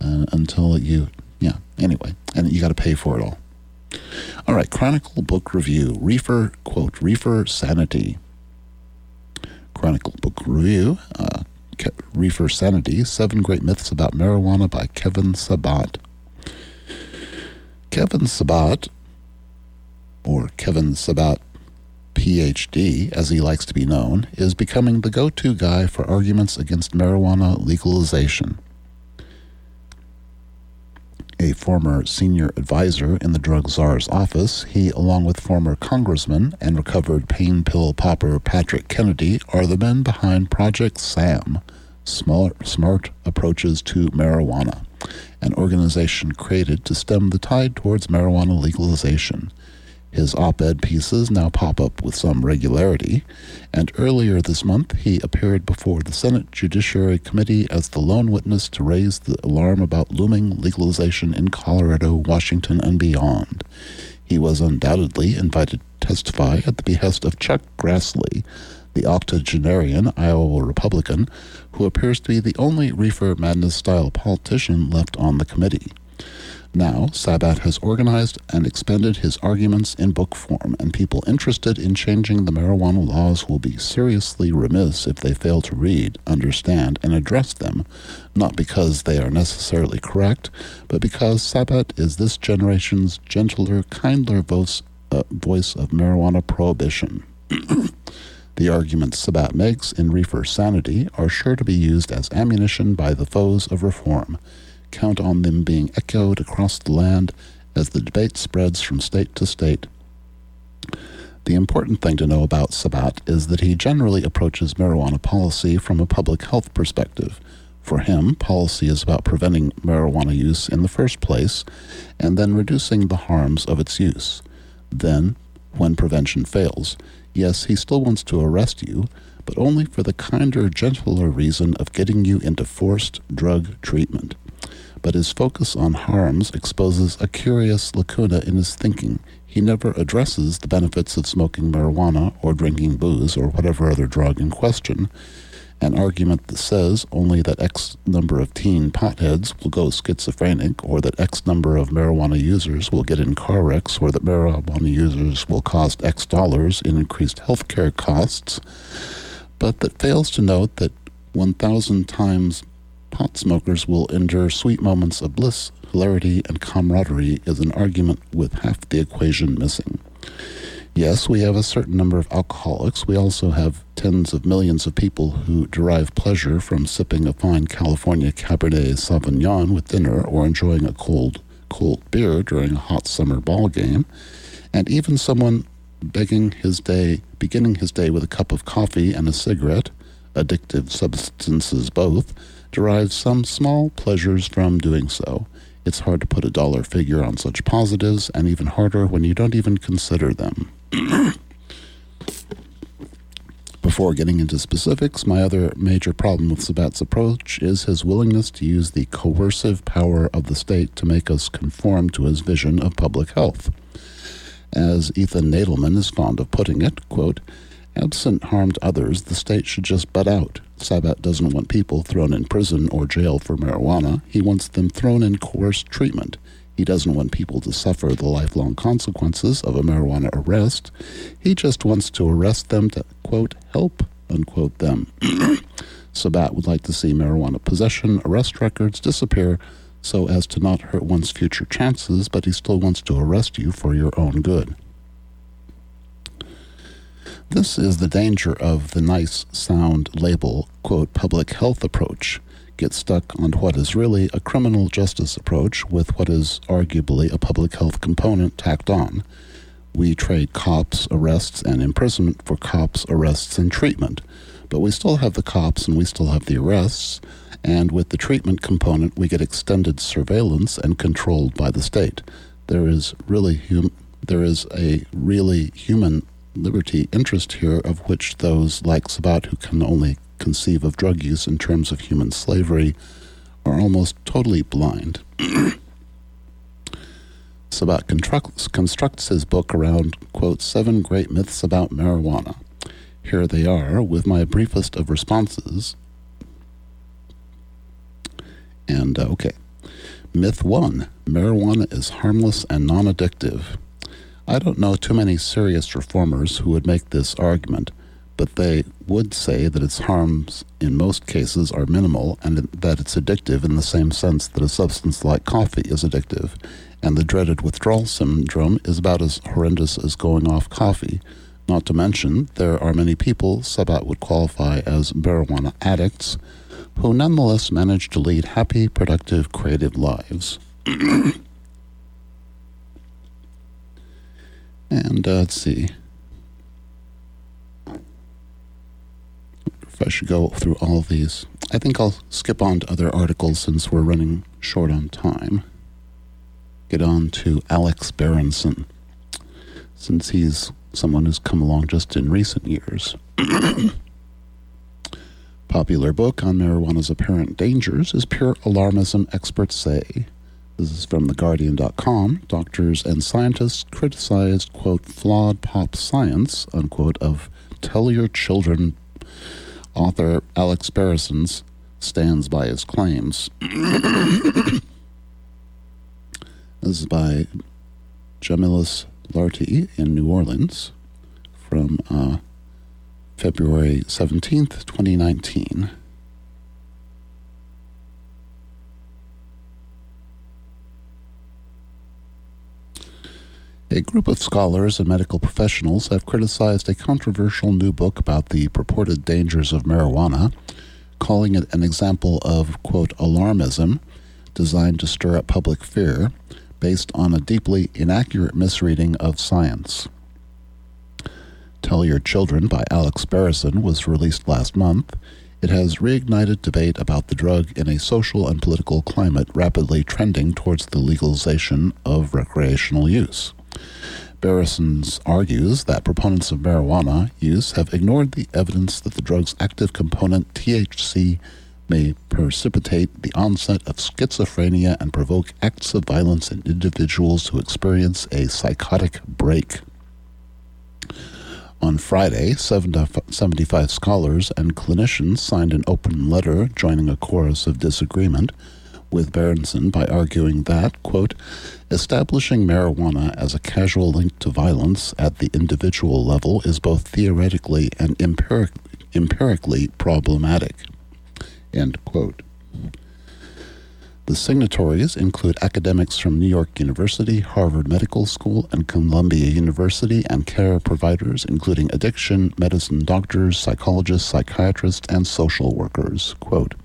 uh, 0.01 0.25
until 0.31 0.77
you 0.77 1.07
yeah 1.39 1.57
anyway 1.77 2.13
and 2.35 2.51
you 2.51 2.59
got 2.59 2.69
to 2.69 2.75
pay 2.75 2.93
for 2.93 3.19
it 3.19 3.23
all. 3.23 3.37
All 4.47 4.55
right 4.55 4.69
chronicle 4.69 5.21
book 5.21 5.53
review 5.53 5.97
reefer 5.99 6.51
quote 6.63 7.01
reefer 7.01 7.45
sanity. 7.45 8.17
Chronicle 9.73 10.15
book 10.21 10.33
review 10.45 10.97
uh, 11.17 11.43
reefer 12.13 12.49
sanity 12.49 13.03
seven 13.05 13.41
great 13.41 13.63
myths 13.63 13.89
about 13.89 14.11
marijuana 14.13 14.69
by 14.69 14.87
kevin 14.87 15.33
sabet. 15.33 15.97
Kevin 17.89 18.21
Sabet 18.21 18.87
or 20.29 20.49
Kevin 20.57 20.91
Sabet 20.93 21.39
PhD, 22.13 23.11
as 23.13 23.29
he 23.29 23.41
likes 23.41 23.65
to 23.65 23.73
be 23.73 23.85
known, 23.85 24.27
is 24.33 24.53
becoming 24.53 25.01
the 25.01 25.09
go 25.09 25.31
to 25.31 25.55
guy 25.55 25.87
for 25.87 26.07
arguments 26.07 26.55
against 26.55 26.95
marijuana 26.95 27.57
legalization. 27.65 28.59
A 31.39 31.53
former 31.53 32.05
senior 32.05 32.51
advisor 32.57 33.17
in 33.21 33.31
the 33.31 33.39
drug 33.39 33.69
czar's 33.69 34.07
office, 34.09 34.65
he, 34.65 34.89
along 34.91 35.23
with 35.23 35.39
former 35.39 35.75
congressman 35.75 36.53
and 36.61 36.77
recovered 36.77 37.27
pain 37.27 37.63
pill 37.63 37.93
popper 37.93 38.39
Patrick 38.39 38.87
Kennedy, 38.87 39.39
are 39.51 39.65
the 39.65 39.77
men 39.77 40.03
behind 40.03 40.51
Project 40.51 40.99
SAM, 40.99 41.59
Smart, 42.03 42.67
Smart 42.67 43.09
Approaches 43.25 43.81
to 43.83 44.07
Marijuana, 44.07 44.85
an 45.41 45.55
organization 45.55 46.33
created 46.33 46.85
to 46.85 46.93
stem 46.93 47.31
the 47.31 47.39
tide 47.39 47.75
towards 47.75 48.07
marijuana 48.07 48.61
legalization. 48.61 49.51
His 50.11 50.33
op 50.35 50.61
ed 50.61 50.81
pieces 50.81 51.29
now 51.29 51.49
pop 51.49 51.79
up 51.79 52.03
with 52.03 52.15
some 52.15 52.45
regularity, 52.45 53.23
and 53.71 53.91
earlier 53.97 54.41
this 54.41 54.65
month 54.65 54.97
he 54.97 55.19
appeared 55.21 55.65
before 55.65 56.01
the 56.01 56.11
Senate 56.11 56.51
Judiciary 56.51 57.19
Committee 57.19 57.67
as 57.69 57.89
the 57.89 57.99
lone 57.99 58.31
witness 58.31 58.67
to 58.69 58.83
raise 58.83 59.19
the 59.19 59.37
alarm 59.43 59.81
about 59.81 60.11
looming 60.11 60.57
legalization 60.59 61.33
in 61.33 61.49
Colorado, 61.49 62.15
Washington, 62.15 62.81
and 62.81 62.97
beyond. 62.97 63.63
He 64.23 64.37
was 64.37 64.61
undoubtedly 64.61 65.35
invited 65.35 65.81
to 66.01 66.07
testify 66.07 66.61
at 66.65 66.77
the 66.77 66.83
behest 66.83 67.23
of 67.23 67.39
Chuck 67.39 67.61
Grassley, 67.77 68.43
the 68.95 69.05
octogenarian 69.05 70.11
Iowa 70.17 70.63
Republican, 70.63 71.27
who 71.73 71.85
appears 71.85 72.19
to 72.21 72.29
be 72.29 72.39
the 72.39 72.55
only 72.57 72.91
reefer 72.91 73.35
madness 73.35 73.75
style 73.75 74.09
politician 74.11 74.89
left 74.89 75.15
on 75.17 75.37
the 75.37 75.45
committee. 75.45 75.91
Now, 76.75 77.07
Sabet 77.11 77.59
has 77.59 77.79
organized 77.79 78.37
and 78.53 78.67
expended 78.67 79.17
his 79.17 79.37
arguments 79.37 79.95
in 79.95 80.11
book 80.11 80.35
form, 80.35 80.75
and 80.79 80.93
people 80.93 81.23
interested 81.25 81.79
in 81.79 81.95
changing 81.95 82.45
the 82.45 82.51
marijuana 82.51 83.05
laws 83.05 83.49
will 83.49 83.57
be 83.57 83.77
seriously 83.77 84.51
remiss 84.51 85.07
if 85.07 85.15
they 85.15 85.33
fail 85.33 85.61
to 85.63 85.75
read, 85.75 86.19
understand, 86.27 86.99
and 87.01 87.13
address 87.13 87.53
them, 87.53 87.85
not 88.35 88.55
because 88.55 89.03
they 89.03 89.17
are 89.17 89.31
necessarily 89.31 89.99
correct, 89.99 90.51
but 90.87 91.01
because 91.01 91.41
Sabet 91.41 91.97
is 91.99 92.17
this 92.17 92.37
generation's 92.37 93.17
gentler, 93.17 93.81
kindler 93.89 94.43
voice, 94.43 94.83
uh, 95.11 95.23
voice 95.31 95.75
of 95.75 95.89
marijuana 95.89 96.45
prohibition. 96.45 97.23
The 98.55 98.67
arguments 98.67 99.25
Sabet 99.25 99.55
makes 99.55 99.93
in 99.93 100.11
Reefer 100.11 100.43
Sanity 100.43 101.07
are 101.17 101.29
sure 101.29 101.55
to 101.55 101.63
be 101.63 101.73
used 101.73 102.11
as 102.11 102.29
ammunition 102.33 102.93
by 102.93 103.13
the 103.13 103.25
foes 103.25 103.67
of 103.67 103.83
reform 103.83 104.37
count 104.91 105.19
on 105.19 105.41
them 105.41 105.63
being 105.63 105.91
echoed 105.95 106.39
across 106.39 106.77
the 106.79 106.91
land 106.91 107.33
as 107.75 107.89
the 107.89 108.01
debate 108.01 108.37
spreads 108.37 108.81
from 108.81 108.99
state 108.99 109.33
to 109.35 109.45
state. 109.45 109.87
The 111.45 111.55
important 111.55 112.01
thing 112.01 112.17
to 112.17 112.27
know 112.27 112.43
about 112.43 112.71
Sabet 112.71 113.27
is 113.27 113.47
that 113.47 113.61
he 113.61 113.73
generally 113.73 114.23
approaches 114.23 114.75
marijuana 114.75 115.21
policy 115.21 115.77
from 115.77 115.99
a 115.99 116.05
public 116.05 116.43
health 116.43 116.73
perspective. 116.73 117.39
For 117.81 117.99
him, 117.99 118.35
policy 118.35 118.87
is 118.87 119.01
about 119.01 119.23
preventing 119.23 119.71
marijuana 119.81 120.35
use 120.35 120.69
in 120.69 120.83
the 120.83 120.87
first 120.87 121.21
place 121.21 121.65
and 122.19 122.37
then 122.37 122.53
reducing 122.53 123.07
the 123.07 123.15
harms 123.15 123.65
of 123.65 123.79
its 123.79 123.99
use. 123.99 124.43
Then, 124.91 125.37
when 125.71 125.95
prevention 125.95 126.45
fails, 126.45 126.97
yes, 127.33 127.65
he 127.65 127.75
still 127.75 128.03
wants 128.03 128.23
to 128.23 128.41
arrest 128.41 128.87
you, 128.87 129.05
but 129.45 129.57
only 129.57 129.85
for 129.85 130.03
the 130.03 130.13
kinder, 130.13 130.69
gentler 130.69 131.29
reason 131.29 131.73
of 131.75 131.93
getting 131.93 132.25
you 132.25 132.37
into 132.39 132.65
forced 132.65 133.21
drug 133.33 133.81
treatment 133.81 134.35
but 135.01 135.13
his 135.13 135.31
focus 135.31 135.75
on 135.75 135.93
harms 135.93 136.51
exposes 136.51 137.19
a 137.21 137.27
curious 137.27 137.95
lacuna 137.95 138.39
in 138.39 138.55
his 138.55 138.75
thinking. 138.75 139.19
He 139.45 139.61
never 139.61 139.91
addresses 139.91 140.59
the 140.59 140.67
benefits 140.67 141.17
of 141.17 141.25
smoking 141.25 141.71
marijuana 141.71 142.33
or 142.41 142.53
drinking 142.53 142.97
booze 142.97 143.35
or 143.35 143.47
whatever 143.47 143.89
other 143.89 144.05
drug 144.05 144.39
in 144.39 144.49
question. 144.49 145.09
An 145.81 145.97
argument 145.97 146.47
that 146.47 146.57
says 146.57 147.05
only 147.11 147.41
that 147.41 147.61
X 147.61 147.95
number 148.05 148.41
of 148.41 148.53
teen 148.53 148.91
potheads 148.91 149.53
will 149.63 149.69
go 149.69 149.89
schizophrenic, 149.89 150.83
or 150.83 150.99
that 150.99 151.17
X 151.19 151.45
number 151.45 151.77
of 151.77 151.89
marijuana 151.89 152.39
users 152.39 152.91
will 152.91 153.03
get 153.03 153.19
in 153.19 153.33
car 153.33 153.63
wrecks, 153.63 153.97
or 153.99 154.11
that 154.11 154.25
marijuana 154.25 154.91
users 154.91 155.47
will 155.47 155.61
cost 155.61 156.03
X 156.03 156.25
dollars 156.25 156.81
in 156.81 156.97
increased 156.97 157.39
health 157.39 157.69
care 157.69 157.91
costs, 157.91 158.59
but 159.57 159.79
that 159.79 160.01
fails 160.01 160.29
to 160.31 160.41
note 160.41 160.75
that 160.75 160.91
1,000 161.33 162.07
times 162.07 162.63
pot 163.11 163.37
smokers 163.37 163.87
will 163.87 164.07
endure 164.07 164.49
sweet 164.49 164.81
moments 164.81 165.21
of 165.21 165.35
bliss, 165.35 165.71
hilarity, 165.91 166.41
and 166.47 166.61
camaraderie 166.61 167.41
is 167.45 167.59
an 167.59 167.71
argument 167.71 168.19
with 168.33 168.53
half 168.53 168.81
the 168.89 168.99
equation 168.99 169.57
missing. 169.57 169.99
Yes, 170.95 171.29
we 171.29 171.41
have 171.41 171.55
a 171.55 171.63
certain 171.63 171.95
number 171.95 172.17
of 172.17 172.27
alcoholics. 172.31 173.07
We 173.07 173.15
also 173.15 173.51
have 173.51 173.83
tens 173.95 174.33
of 174.33 174.45
millions 174.45 174.85
of 174.85 174.95
people 174.95 175.31
who 175.31 175.67
derive 175.67 176.13
pleasure 176.15 176.59
from 176.59 176.87
sipping 176.87 177.27
a 177.27 177.33
fine 177.33 177.67
California 177.67 178.31
Cabernet 178.31 178.97
Sauvignon 178.97 179.73
with 179.73 179.87
dinner 179.87 180.21
or 180.21 180.45
enjoying 180.45 180.85
a 180.85 180.93
cold, 180.93 181.41
cold 181.69 182.03
beer 182.11 182.43
during 182.43 182.73
a 182.73 182.79
hot 182.79 183.07
summer 183.07 183.39
ball 183.39 183.69
game. 183.69 184.05
And 184.73 184.89
even 184.89 185.17
someone 185.17 185.67
begging 186.03 186.51
his 186.51 186.79
day, 186.79 187.21
beginning 187.37 187.75
his 187.75 187.91
day 187.91 188.09
with 188.09 188.23
a 188.23 188.27
cup 188.27 188.51
of 188.51 188.65
coffee 188.65 189.13
and 189.13 189.27
a 189.27 189.33
cigarette, 189.33 189.91
addictive 190.35 190.89
substances 190.89 191.89
both, 191.89 192.33
derives 192.71 193.15
some 193.15 193.43
small 193.43 193.89
pleasures 193.91 194.47
from 194.47 194.77
doing 194.77 195.09
so. 195.09 195.47
It's 195.85 196.01
hard 196.01 196.21
to 196.21 196.27
put 196.27 196.45
a 196.45 196.51
dollar 196.51 196.83
figure 196.83 197.23
on 197.23 197.37
such 197.37 197.65
positives, 197.65 198.29
and 198.31 198.47
even 198.47 198.67
harder 198.67 199.07
when 199.07 199.23
you 199.23 199.33
don't 199.33 199.55
even 199.55 199.77
consider 199.77 200.33
them. 200.33 200.71
Before 203.81 204.13
getting 204.13 204.39
into 204.39 204.59
specifics, 204.59 205.25
my 205.25 205.41
other 205.41 205.73
major 205.75 206.13
problem 206.13 206.49
with 206.49 206.61
Sabet's 206.61 207.01
approach 207.01 207.59
is 207.59 207.85
his 207.85 208.05
willingness 208.05 208.51
to 208.51 208.65
use 208.65 208.91
the 208.91 209.05
coercive 209.07 209.83
power 209.85 210.29
of 210.33 210.43
the 210.43 210.55
state 210.55 210.95
to 210.97 211.05
make 211.05 211.31
us 211.31 211.49
conform 211.49 212.09
to 212.11 212.25
his 212.25 212.41
vision 212.41 212.81
of 212.81 212.95
public 212.95 213.31
health. 213.31 213.71
As 214.73 215.11
Ethan 215.15 215.49
Nadelmann 215.51 215.97
is 215.97 216.09
fond 216.09 216.39
of 216.39 216.51
putting 216.51 216.81
it, 216.81 217.07
quote, 217.09 217.39
Absent 217.95 218.43
harm 218.45 218.73
to 218.73 218.85
others, 218.85 219.23
the 219.23 219.33
state 219.33 219.65
should 219.65 219.85
just 219.85 220.13
butt 220.13 220.27
out. 220.27 220.59
Sabet 220.79 221.21
doesn't 221.21 221.49
want 221.49 221.69
people 221.69 222.03
thrown 222.03 222.33
in 222.33 222.45
prison 222.45 222.89
or 222.89 223.05
jail 223.05 223.39
for 223.39 223.55
marijuana. 223.55 224.21
He 224.27 224.41
wants 224.41 224.67
them 224.67 224.89
thrown 224.89 225.23
in 225.23 225.37
coerced 225.37 225.87
treatment. 225.87 226.37
He 226.77 226.85
doesn't 226.85 227.13
want 227.13 227.33
people 227.33 227.59
to 227.61 227.73
suffer 227.73 228.15
the 228.15 228.27
lifelong 228.27 228.75
consequences 228.75 229.61
of 229.63 229.75
a 229.75 229.81
marijuana 229.81 230.29
arrest. 230.33 230.91
He 231.39 231.53
just 231.53 231.83
wants 231.83 232.09
to 232.11 232.29
arrest 232.29 232.69
them 232.69 232.89
to, 232.91 233.03
quote, 233.23 233.55
help, 233.73 234.03
unquote, 234.29 234.77
them. 234.77 235.11
Sabet 236.13 236.53
would 236.53 236.67
like 236.67 236.83
to 236.83 236.93
see 236.93 237.13
marijuana 237.13 237.63
possession 237.63 238.21
arrest 238.25 238.61
records 238.61 238.99
disappear 238.99 239.59
so 240.01 240.29
as 240.29 240.47
to 240.47 240.59
not 240.59 240.81
hurt 240.81 241.03
one's 241.03 241.31
future 241.31 241.65
chances, 241.65 242.29
but 242.29 242.45
he 242.45 242.51
still 242.51 242.79
wants 242.79 243.01
to 243.01 243.19
arrest 243.19 243.57
you 243.57 243.71
for 243.71 243.93
your 243.93 244.17
own 244.17 244.41
good. 244.41 244.75
This 247.51 247.79
is 247.79 247.97
the 247.97 248.07
danger 248.07 248.53
of 248.53 248.91
the 248.91 249.01
nice 249.01 249.47
sound 249.51 250.21
label, 250.21 250.69
quote, 250.83 251.15
public 251.15 251.49
health 251.53 251.83
approach. 251.83 252.39
Get 252.77 252.93
stuck 252.93 253.37
on 253.39 253.53
what 253.53 253.75
is 253.75 253.95
really 253.95 254.29
a 254.33 254.39
criminal 254.39 254.87
justice 254.87 255.35
approach 255.35 255.83
with 255.89 256.15
what 256.19 256.29
is 256.29 256.61
arguably 256.69 257.33
a 257.33 257.39
public 257.39 257.73
health 257.73 258.01
component 258.01 258.55
tacked 258.59 258.91
on. 258.91 259.23
We 259.95 260.13
trade 260.13 260.53
cops, 260.53 261.07
arrests, 261.09 261.63
and 261.63 261.81
imprisonment 261.81 262.43
for 262.43 262.55
cops, 262.55 263.03
arrests, 263.09 263.57
and 263.57 263.71
treatment. 263.71 264.21
But 264.69 264.81
we 264.81 264.91
still 264.91 265.15
have 265.17 265.33
the 265.33 265.41
cops 265.41 265.87
and 265.87 265.97
we 265.97 266.05
still 266.05 266.27
have 266.27 266.45
the 266.45 266.57
arrests, 266.57 267.19
and 267.63 267.91
with 267.91 268.09
the 268.09 268.17
treatment 268.17 268.61
component, 268.61 269.17
we 269.17 269.27
get 269.27 269.41
extended 269.41 269.99
surveillance 269.99 270.77
and 270.77 270.99
controlled 270.99 271.55
by 271.55 271.71
the 271.71 271.81
state. 271.81 272.21
There 272.67 272.87
is 272.87 273.15
really 273.27 273.55
hum- 273.55 273.91
there 274.23 274.43
is 274.43 274.67
a 274.77 275.03
really 275.11 275.71
human 275.73 276.21
liberty 276.55 277.07
interest 277.11 277.53
here, 277.53 277.79
of 277.79 277.99
which 278.09 278.37
those 278.37 278.85
like 278.85 279.07
Sabet, 279.07 279.47
who 279.47 279.57
can 279.57 279.83
only 279.83 280.17
conceive 280.37 280.83
of 280.83 280.97
drug 280.97 281.23
use 281.23 281.47
in 281.47 281.57
terms 281.57 281.91
of 281.91 282.01
human 282.01 282.31
slavery, 282.31 282.95
are 283.65 283.79
almost 283.79 284.15
totally 284.25 284.61
blind. 284.61 285.19
Sabet 287.69 288.07
constructs, 288.07 288.67
constructs 288.67 289.27
his 289.27 289.45
book 289.45 289.73
around, 289.73 290.17
quote, 290.33 290.61
seven 290.61 291.01
great 291.01 291.29
myths 291.29 291.63
about 291.63 291.91
marijuana. 291.91 292.55
Here 293.23 293.45
they 293.45 293.65
are, 293.65 294.01
with 294.01 294.25
my 294.25 294.43
briefest 294.43 294.95
of 294.95 295.09
responses. 295.09 295.95
And, 298.87 299.19
uh, 299.19 299.27
okay. 299.29 299.51
Myth 300.33 300.63
one 300.63 301.09
marijuana 301.25 301.91
is 301.93 302.09
harmless 302.09 302.65
and 302.69 302.87
non 302.87 303.05
addictive. 303.05 303.77
I 304.49 304.57
don't 304.57 304.79
know 304.79 304.95
too 304.95 305.13
many 305.13 305.37
serious 305.37 305.95
reformers 305.95 306.57
who 306.57 306.71
would 306.71 306.87
make 306.87 307.11
this 307.11 307.35
argument, 307.35 307.91
but 308.35 308.55
they 308.55 308.83
would 309.05 309.31
say 309.31 309.67
that 309.67 309.83
its 309.83 309.99
harms 309.99 310.65
in 310.81 310.97
most 310.97 311.27
cases 311.27 311.71
are 311.71 311.85
minimal 311.85 312.39
and 312.41 312.57
that 312.57 312.99
it's 312.99 313.15
addictive 313.15 313.63
in 313.63 313.75
the 313.75 313.83
same 313.83 314.09
sense 314.09 314.47
that 314.47 314.63
a 314.63 314.67
substance 314.67 315.23
like 315.23 315.45
coffee 315.45 315.83
is 315.85 316.03
addictive, 316.03 316.55
and 317.03 317.15
the 317.15 317.23
dreaded 317.23 317.61
withdrawal 317.61 318.07
syndrome 318.07 318.79
is 318.85 318.97
about 318.97 319.21
as 319.21 319.39
horrendous 319.53 319.99
as 319.99 320.15
going 320.15 320.49
off 320.49 320.67
coffee. 320.67 321.21
Not 321.67 321.85
to 321.85 321.93
mention, 321.93 322.49
there 322.55 322.83
are 322.83 322.95
many 322.95 323.13
people 323.13 323.59
Sabet 323.59 324.07
would 324.07 324.19
qualify 324.19 324.79
as 324.79 325.13
marijuana 325.13 325.75
addicts 325.79 326.39
who 326.97 327.13
nonetheless 327.13 327.71
manage 327.71 328.09
to 328.09 328.19
lead 328.19 328.45
happy, 328.45 328.87
productive, 328.87 329.51
creative 329.51 329.95
lives. 329.95 330.57
and 334.89 335.27
uh, 335.27 335.35
let's 335.39 335.55
see. 335.55 335.89
If 339.81 340.01
I 340.01 340.09
should 340.09 340.27
go 340.27 340.47
through 340.49 340.75
all 340.75 341.01
these, 341.01 341.45
I 341.71 341.77
think 341.77 341.99
I'll 341.99 342.15
skip 342.29 342.61
on 342.61 342.79
to 342.79 342.91
other 342.91 343.13
articles 343.13 343.59
since 343.59 343.91
we're 343.91 344.01
running 344.01 344.43
short 344.59 344.91
on 344.91 345.09
time. 345.09 345.63
Get 346.89 347.01
on 347.01 347.29
to 347.29 347.61
Alex 347.69 348.11
Berenson, 348.11 348.85
since 349.95 350.29
he's 350.29 350.71
someone 350.93 351.25
who's 351.25 351.39
come 351.39 351.61
along 351.61 351.87
just 351.87 352.15
in 352.15 352.31
recent 352.31 352.65
years. 352.65 353.15
Popular 355.67 356.13
book 356.13 356.43
on 356.43 356.57
marijuana's 356.57 357.11
apparent 357.11 357.55
dangers 357.57 358.13
is 358.13 358.25
pure 358.25 358.55
alarmism, 358.55 359.31
experts 359.33 359.75
say. 359.75 360.25
This 360.79 360.91
is 360.91 361.03
from 361.03 361.27
TheGuardian.com. 361.27 362.43
Doctors 362.47 363.05
and 363.05 363.21
scientists 363.21 363.83
criticized, 363.91 364.71
quote, 364.71 365.05
flawed 365.05 365.59
pop 365.59 365.93
science, 365.93 366.67
unquote, 366.73 367.17
of 367.17 367.49
Tell 367.81 368.09
Your 368.09 368.29
Children. 368.29 368.95
Author 369.93 370.41
Alex 370.55 370.89
Berenson's 370.89 371.65
stands 371.99 372.47
by 372.47 372.67
his 372.67 372.85
claims. 372.85 373.49
this 373.59 374.81
is 376.81 377.05
by 377.07 377.45
Jamiles 378.39 379.03
Lartey 379.33 379.89
in 379.97 380.15
New 380.15 380.31
Orleans 380.31 380.93
from 381.69 381.99
uh, 382.09 382.37
February 383.35 384.03
17th, 384.07 384.85
2019. 384.85 385.89
A 393.91 394.01
group 394.01 394.27
of 394.27 394.37
scholars 394.37 394.99
and 394.99 395.09
medical 395.09 395.39
professionals 395.39 396.09
have 396.09 396.27
criticized 396.27 396.87
a 396.87 396.93
controversial 396.93 397.73
new 397.73 397.91
book 397.91 398.19
about 398.19 398.49
the 398.49 398.67
purported 398.67 399.25
dangers 399.25 399.73
of 399.73 399.81
marijuana, 399.81 400.53
calling 401.17 401.55
it 401.55 401.73
an 401.73 401.81
example 401.81 402.37
of, 402.43 402.83
quote, 402.83 403.17
alarmism 403.17 403.99
designed 404.53 404.99
to 404.99 405.07
stir 405.07 405.37
up 405.37 405.47
public 405.47 405.83
fear 405.83 406.31
based 406.79 407.11
on 407.15 407.33
a 407.33 407.39
deeply 407.39 407.89
inaccurate 407.95 408.53
misreading 408.53 409.15
of 409.15 409.39
science. 409.39 410.07
Tell 411.81 412.05
Your 412.05 412.19
Children 412.19 412.67
by 412.67 412.83
Alex 412.91 413.25
Berenson 413.25 413.81
was 413.81 414.07
released 414.07 414.47
last 414.47 414.75
month. 414.75 415.15
It 415.63 415.71
has 415.71 415.95
reignited 415.95 416.61
debate 416.61 416.99
about 416.99 417.29
the 417.29 417.35
drug 417.35 417.75
in 417.75 417.89
a 417.89 417.97
social 417.97 418.47
and 418.47 418.61
political 418.61 419.01
climate 419.01 419.47
rapidly 419.55 420.03
trending 420.03 420.53
towards 420.53 420.85
the 420.85 420.99
legalization 420.99 421.91
of 422.05 422.35
recreational 422.35 423.09
use. 423.09 423.55
Berensons 424.41 425.19
argues 425.25 425.83
that 425.83 426.05
proponents 426.05 426.51
of 426.51 426.59
marijuana 426.59 427.31
use 427.39 427.73
have 427.73 427.93
ignored 427.93 428.31
the 428.31 428.47
evidence 428.53 428.99
that 429.01 429.13
the 429.15 429.21
drug's 429.21 429.55
active 429.59 429.91
component, 429.91 430.53
THC, 430.53 431.39
may 431.89 432.13
precipitate 432.29 433.21
the 433.21 433.33
onset 433.35 433.85
of 433.87 433.97
schizophrenia 433.97 434.95
and 435.01 435.11
provoke 435.11 435.53
acts 435.61 435.93
of 435.93 436.05
violence 436.05 436.51
in 436.51 436.61
individuals 436.65 437.47
who 437.47 437.59
experience 437.59 438.27
a 438.31 438.47
psychotic 438.47 439.21
break. 439.25 439.81
On 441.81 441.97
Friday, 441.97 442.53
75 442.53 443.91
scholars 443.91 444.51
and 444.57 444.75
clinicians 444.75 445.39
signed 445.39 445.73
an 445.73 445.83
open 445.87 446.29
letter 446.29 446.67
joining 446.67 447.09
a 447.09 447.17
chorus 447.17 447.67
of 447.67 447.79
disagreement 447.79 448.51
with 449.11 449.31
Berenson 449.31 449.89
by 449.89 450.05
arguing 450.05 450.63
that, 450.63 451.01
quote, 451.03 451.33
establishing 451.91 452.65
marijuana 452.65 453.35
as 453.35 453.53
a 453.53 453.59
causal 453.59 454.11
link 454.11 454.37
to 454.39 454.49
violence 454.49 455.13
at 455.17 455.39
the 455.39 455.49
individual 455.53 456.25
level 456.25 456.61
is 456.61 456.79
both 456.79 457.07
theoretically 457.07 457.89
and 457.97 458.17
empiric- 458.21 458.73
empirically 459.13 459.87
problematic. 459.97 460.75
End 461.73 462.03
quote. 462.05 462.41
The 464.29 464.35
signatories 464.35 465.15
include 465.15 465.57
academics 465.63 466.19
from 466.19 466.37
New 466.37 466.47
York 466.47 466.79
University, 466.79 467.39
Harvard 467.39 467.87
Medical 467.87 468.27
School, 468.27 468.69
and 468.71 468.87
Columbia 468.87 469.47
University, 469.47 470.23
and 470.29 470.45
care 470.45 470.79
providers, 470.79 471.45
including 471.45 471.89
addiction, 471.91 472.53
medicine 472.59 473.03
doctors, 473.03 473.57
psychologists, 473.57 474.29
psychiatrists, 474.29 475.07
and 475.09 475.25
social 475.25 475.75
workers. 475.75 476.35
Quote, 476.39 476.75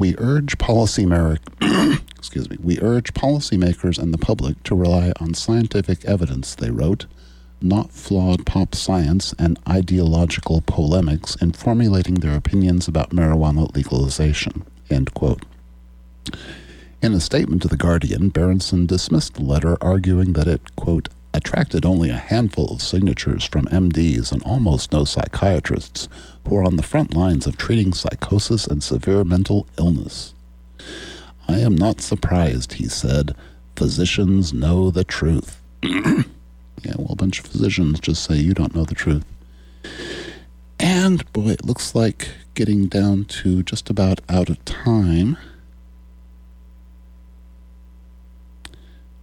we 0.00 0.16
urge 0.18 0.56
policy 0.56 1.04
excuse 2.16 2.48
me, 2.48 2.56
we 2.60 2.80
urge 2.80 3.12
policymakers 3.12 3.98
and 3.98 4.14
the 4.14 4.18
public 4.18 4.60
to 4.64 4.74
rely 4.74 5.12
on 5.20 5.34
scientific 5.34 6.04
evidence, 6.06 6.54
they 6.54 6.70
wrote, 6.70 7.04
not 7.60 7.92
flawed 7.92 8.46
pop 8.46 8.74
science 8.74 9.34
and 9.38 9.58
ideological 9.68 10.62
polemics 10.62 11.36
in 11.36 11.52
formulating 11.52 12.14
their 12.14 12.34
opinions 12.34 12.88
about 12.88 13.10
marijuana 13.10 13.72
legalization. 13.76 14.64
End 14.88 15.12
quote. 15.12 15.44
In 17.02 17.12
a 17.12 17.20
statement 17.20 17.60
to 17.62 17.68
The 17.68 17.76
Guardian, 17.76 18.30
Berenson 18.30 18.86
dismissed 18.86 19.34
the 19.34 19.42
letter, 19.42 19.76
arguing 19.82 20.32
that 20.32 20.48
it, 20.48 20.76
quote, 20.76 21.10
attracted 21.32 21.84
only 21.84 22.10
a 22.10 22.16
handful 22.16 22.72
of 22.72 22.82
signatures 22.82 23.44
from 23.44 23.66
MDs 23.66 24.32
and 24.32 24.42
almost 24.42 24.92
no 24.92 25.04
psychiatrists 25.04 26.08
who 26.46 26.56
are 26.56 26.64
on 26.64 26.76
the 26.76 26.82
front 26.82 27.14
lines 27.14 27.46
of 27.46 27.56
treating 27.56 27.92
psychosis 27.92 28.66
and 28.66 28.82
severe 28.82 29.24
mental 29.24 29.66
illness. 29.78 30.34
I 31.48 31.58
am 31.58 31.74
not 31.74 32.00
surprised, 32.00 32.74
he 32.74 32.88
said. 32.88 33.34
Physicians 33.76 34.52
know 34.52 34.90
the 34.90 35.04
truth. 35.04 35.60
Yeah, 36.82 36.94
well, 36.96 37.12
a 37.12 37.16
bunch 37.16 37.40
of 37.40 37.46
physicians 37.46 38.00
just 38.00 38.24
say 38.24 38.36
you 38.36 38.54
don't 38.54 38.74
know 38.74 38.84
the 38.84 38.94
truth. 38.94 39.24
And 40.78 41.30
boy, 41.32 41.48
it 41.50 41.66
looks 41.66 41.94
like 41.94 42.28
getting 42.54 42.86
down 42.86 43.26
to 43.26 43.62
just 43.62 43.90
about 43.90 44.20
out 44.28 44.48
of 44.48 44.64
time. 44.64 45.36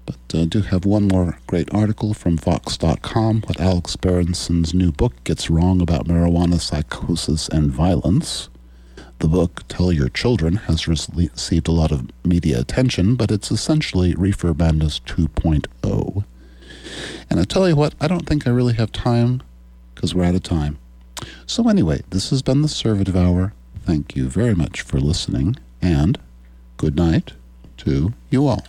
But 0.07 0.15
I 0.33 0.43
uh, 0.43 0.45
do 0.45 0.61
have 0.61 0.85
one 0.85 1.09
more 1.09 1.37
great 1.47 1.73
article 1.73 2.13
from 2.13 2.37
Vox.com 2.37 3.41
what 3.41 3.59
Alex 3.59 3.97
Berenson's 3.97 4.73
new 4.73 4.89
book 4.89 5.21
gets 5.25 5.49
wrong 5.49 5.81
about 5.81 6.07
marijuana 6.07 6.61
psychosis 6.61 7.49
and 7.49 7.69
violence. 7.69 8.47
The 9.19 9.27
book, 9.27 9.67
Tell 9.67 9.91
Your 9.91 10.07
Children, 10.07 10.55
has 10.67 10.87
received 10.87 11.67
a 11.67 11.73
lot 11.73 11.91
of 11.91 12.09
media 12.23 12.61
attention, 12.61 13.15
but 13.15 13.31
it's 13.31 13.51
essentially 13.51 14.15
Reefer 14.15 14.53
Madness 14.53 15.01
2.0. 15.01 16.23
And 17.29 17.39
I 17.39 17.43
tell 17.43 17.67
you 17.67 17.75
what, 17.75 17.93
I 17.99 18.07
don't 18.07 18.25
think 18.25 18.47
I 18.47 18.51
really 18.51 18.75
have 18.75 18.93
time 18.93 19.43
because 19.93 20.15
we're 20.15 20.23
out 20.23 20.35
of 20.35 20.43
time. 20.43 20.77
So, 21.45 21.67
anyway, 21.67 22.03
this 22.11 22.29
has 22.29 22.41
been 22.41 22.61
the 22.61 22.69
Servative 22.69 23.15
Hour. 23.15 23.53
Thank 23.81 24.15
you 24.15 24.29
very 24.29 24.55
much 24.55 24.81
for 24.81 25.01
listening, 25.01 25.57
and 25.81 26.17
good 26.77 26.95
night 26.95 27.33
to 27.77 28.13
you 28.29 28.47
all. 28.47 28.65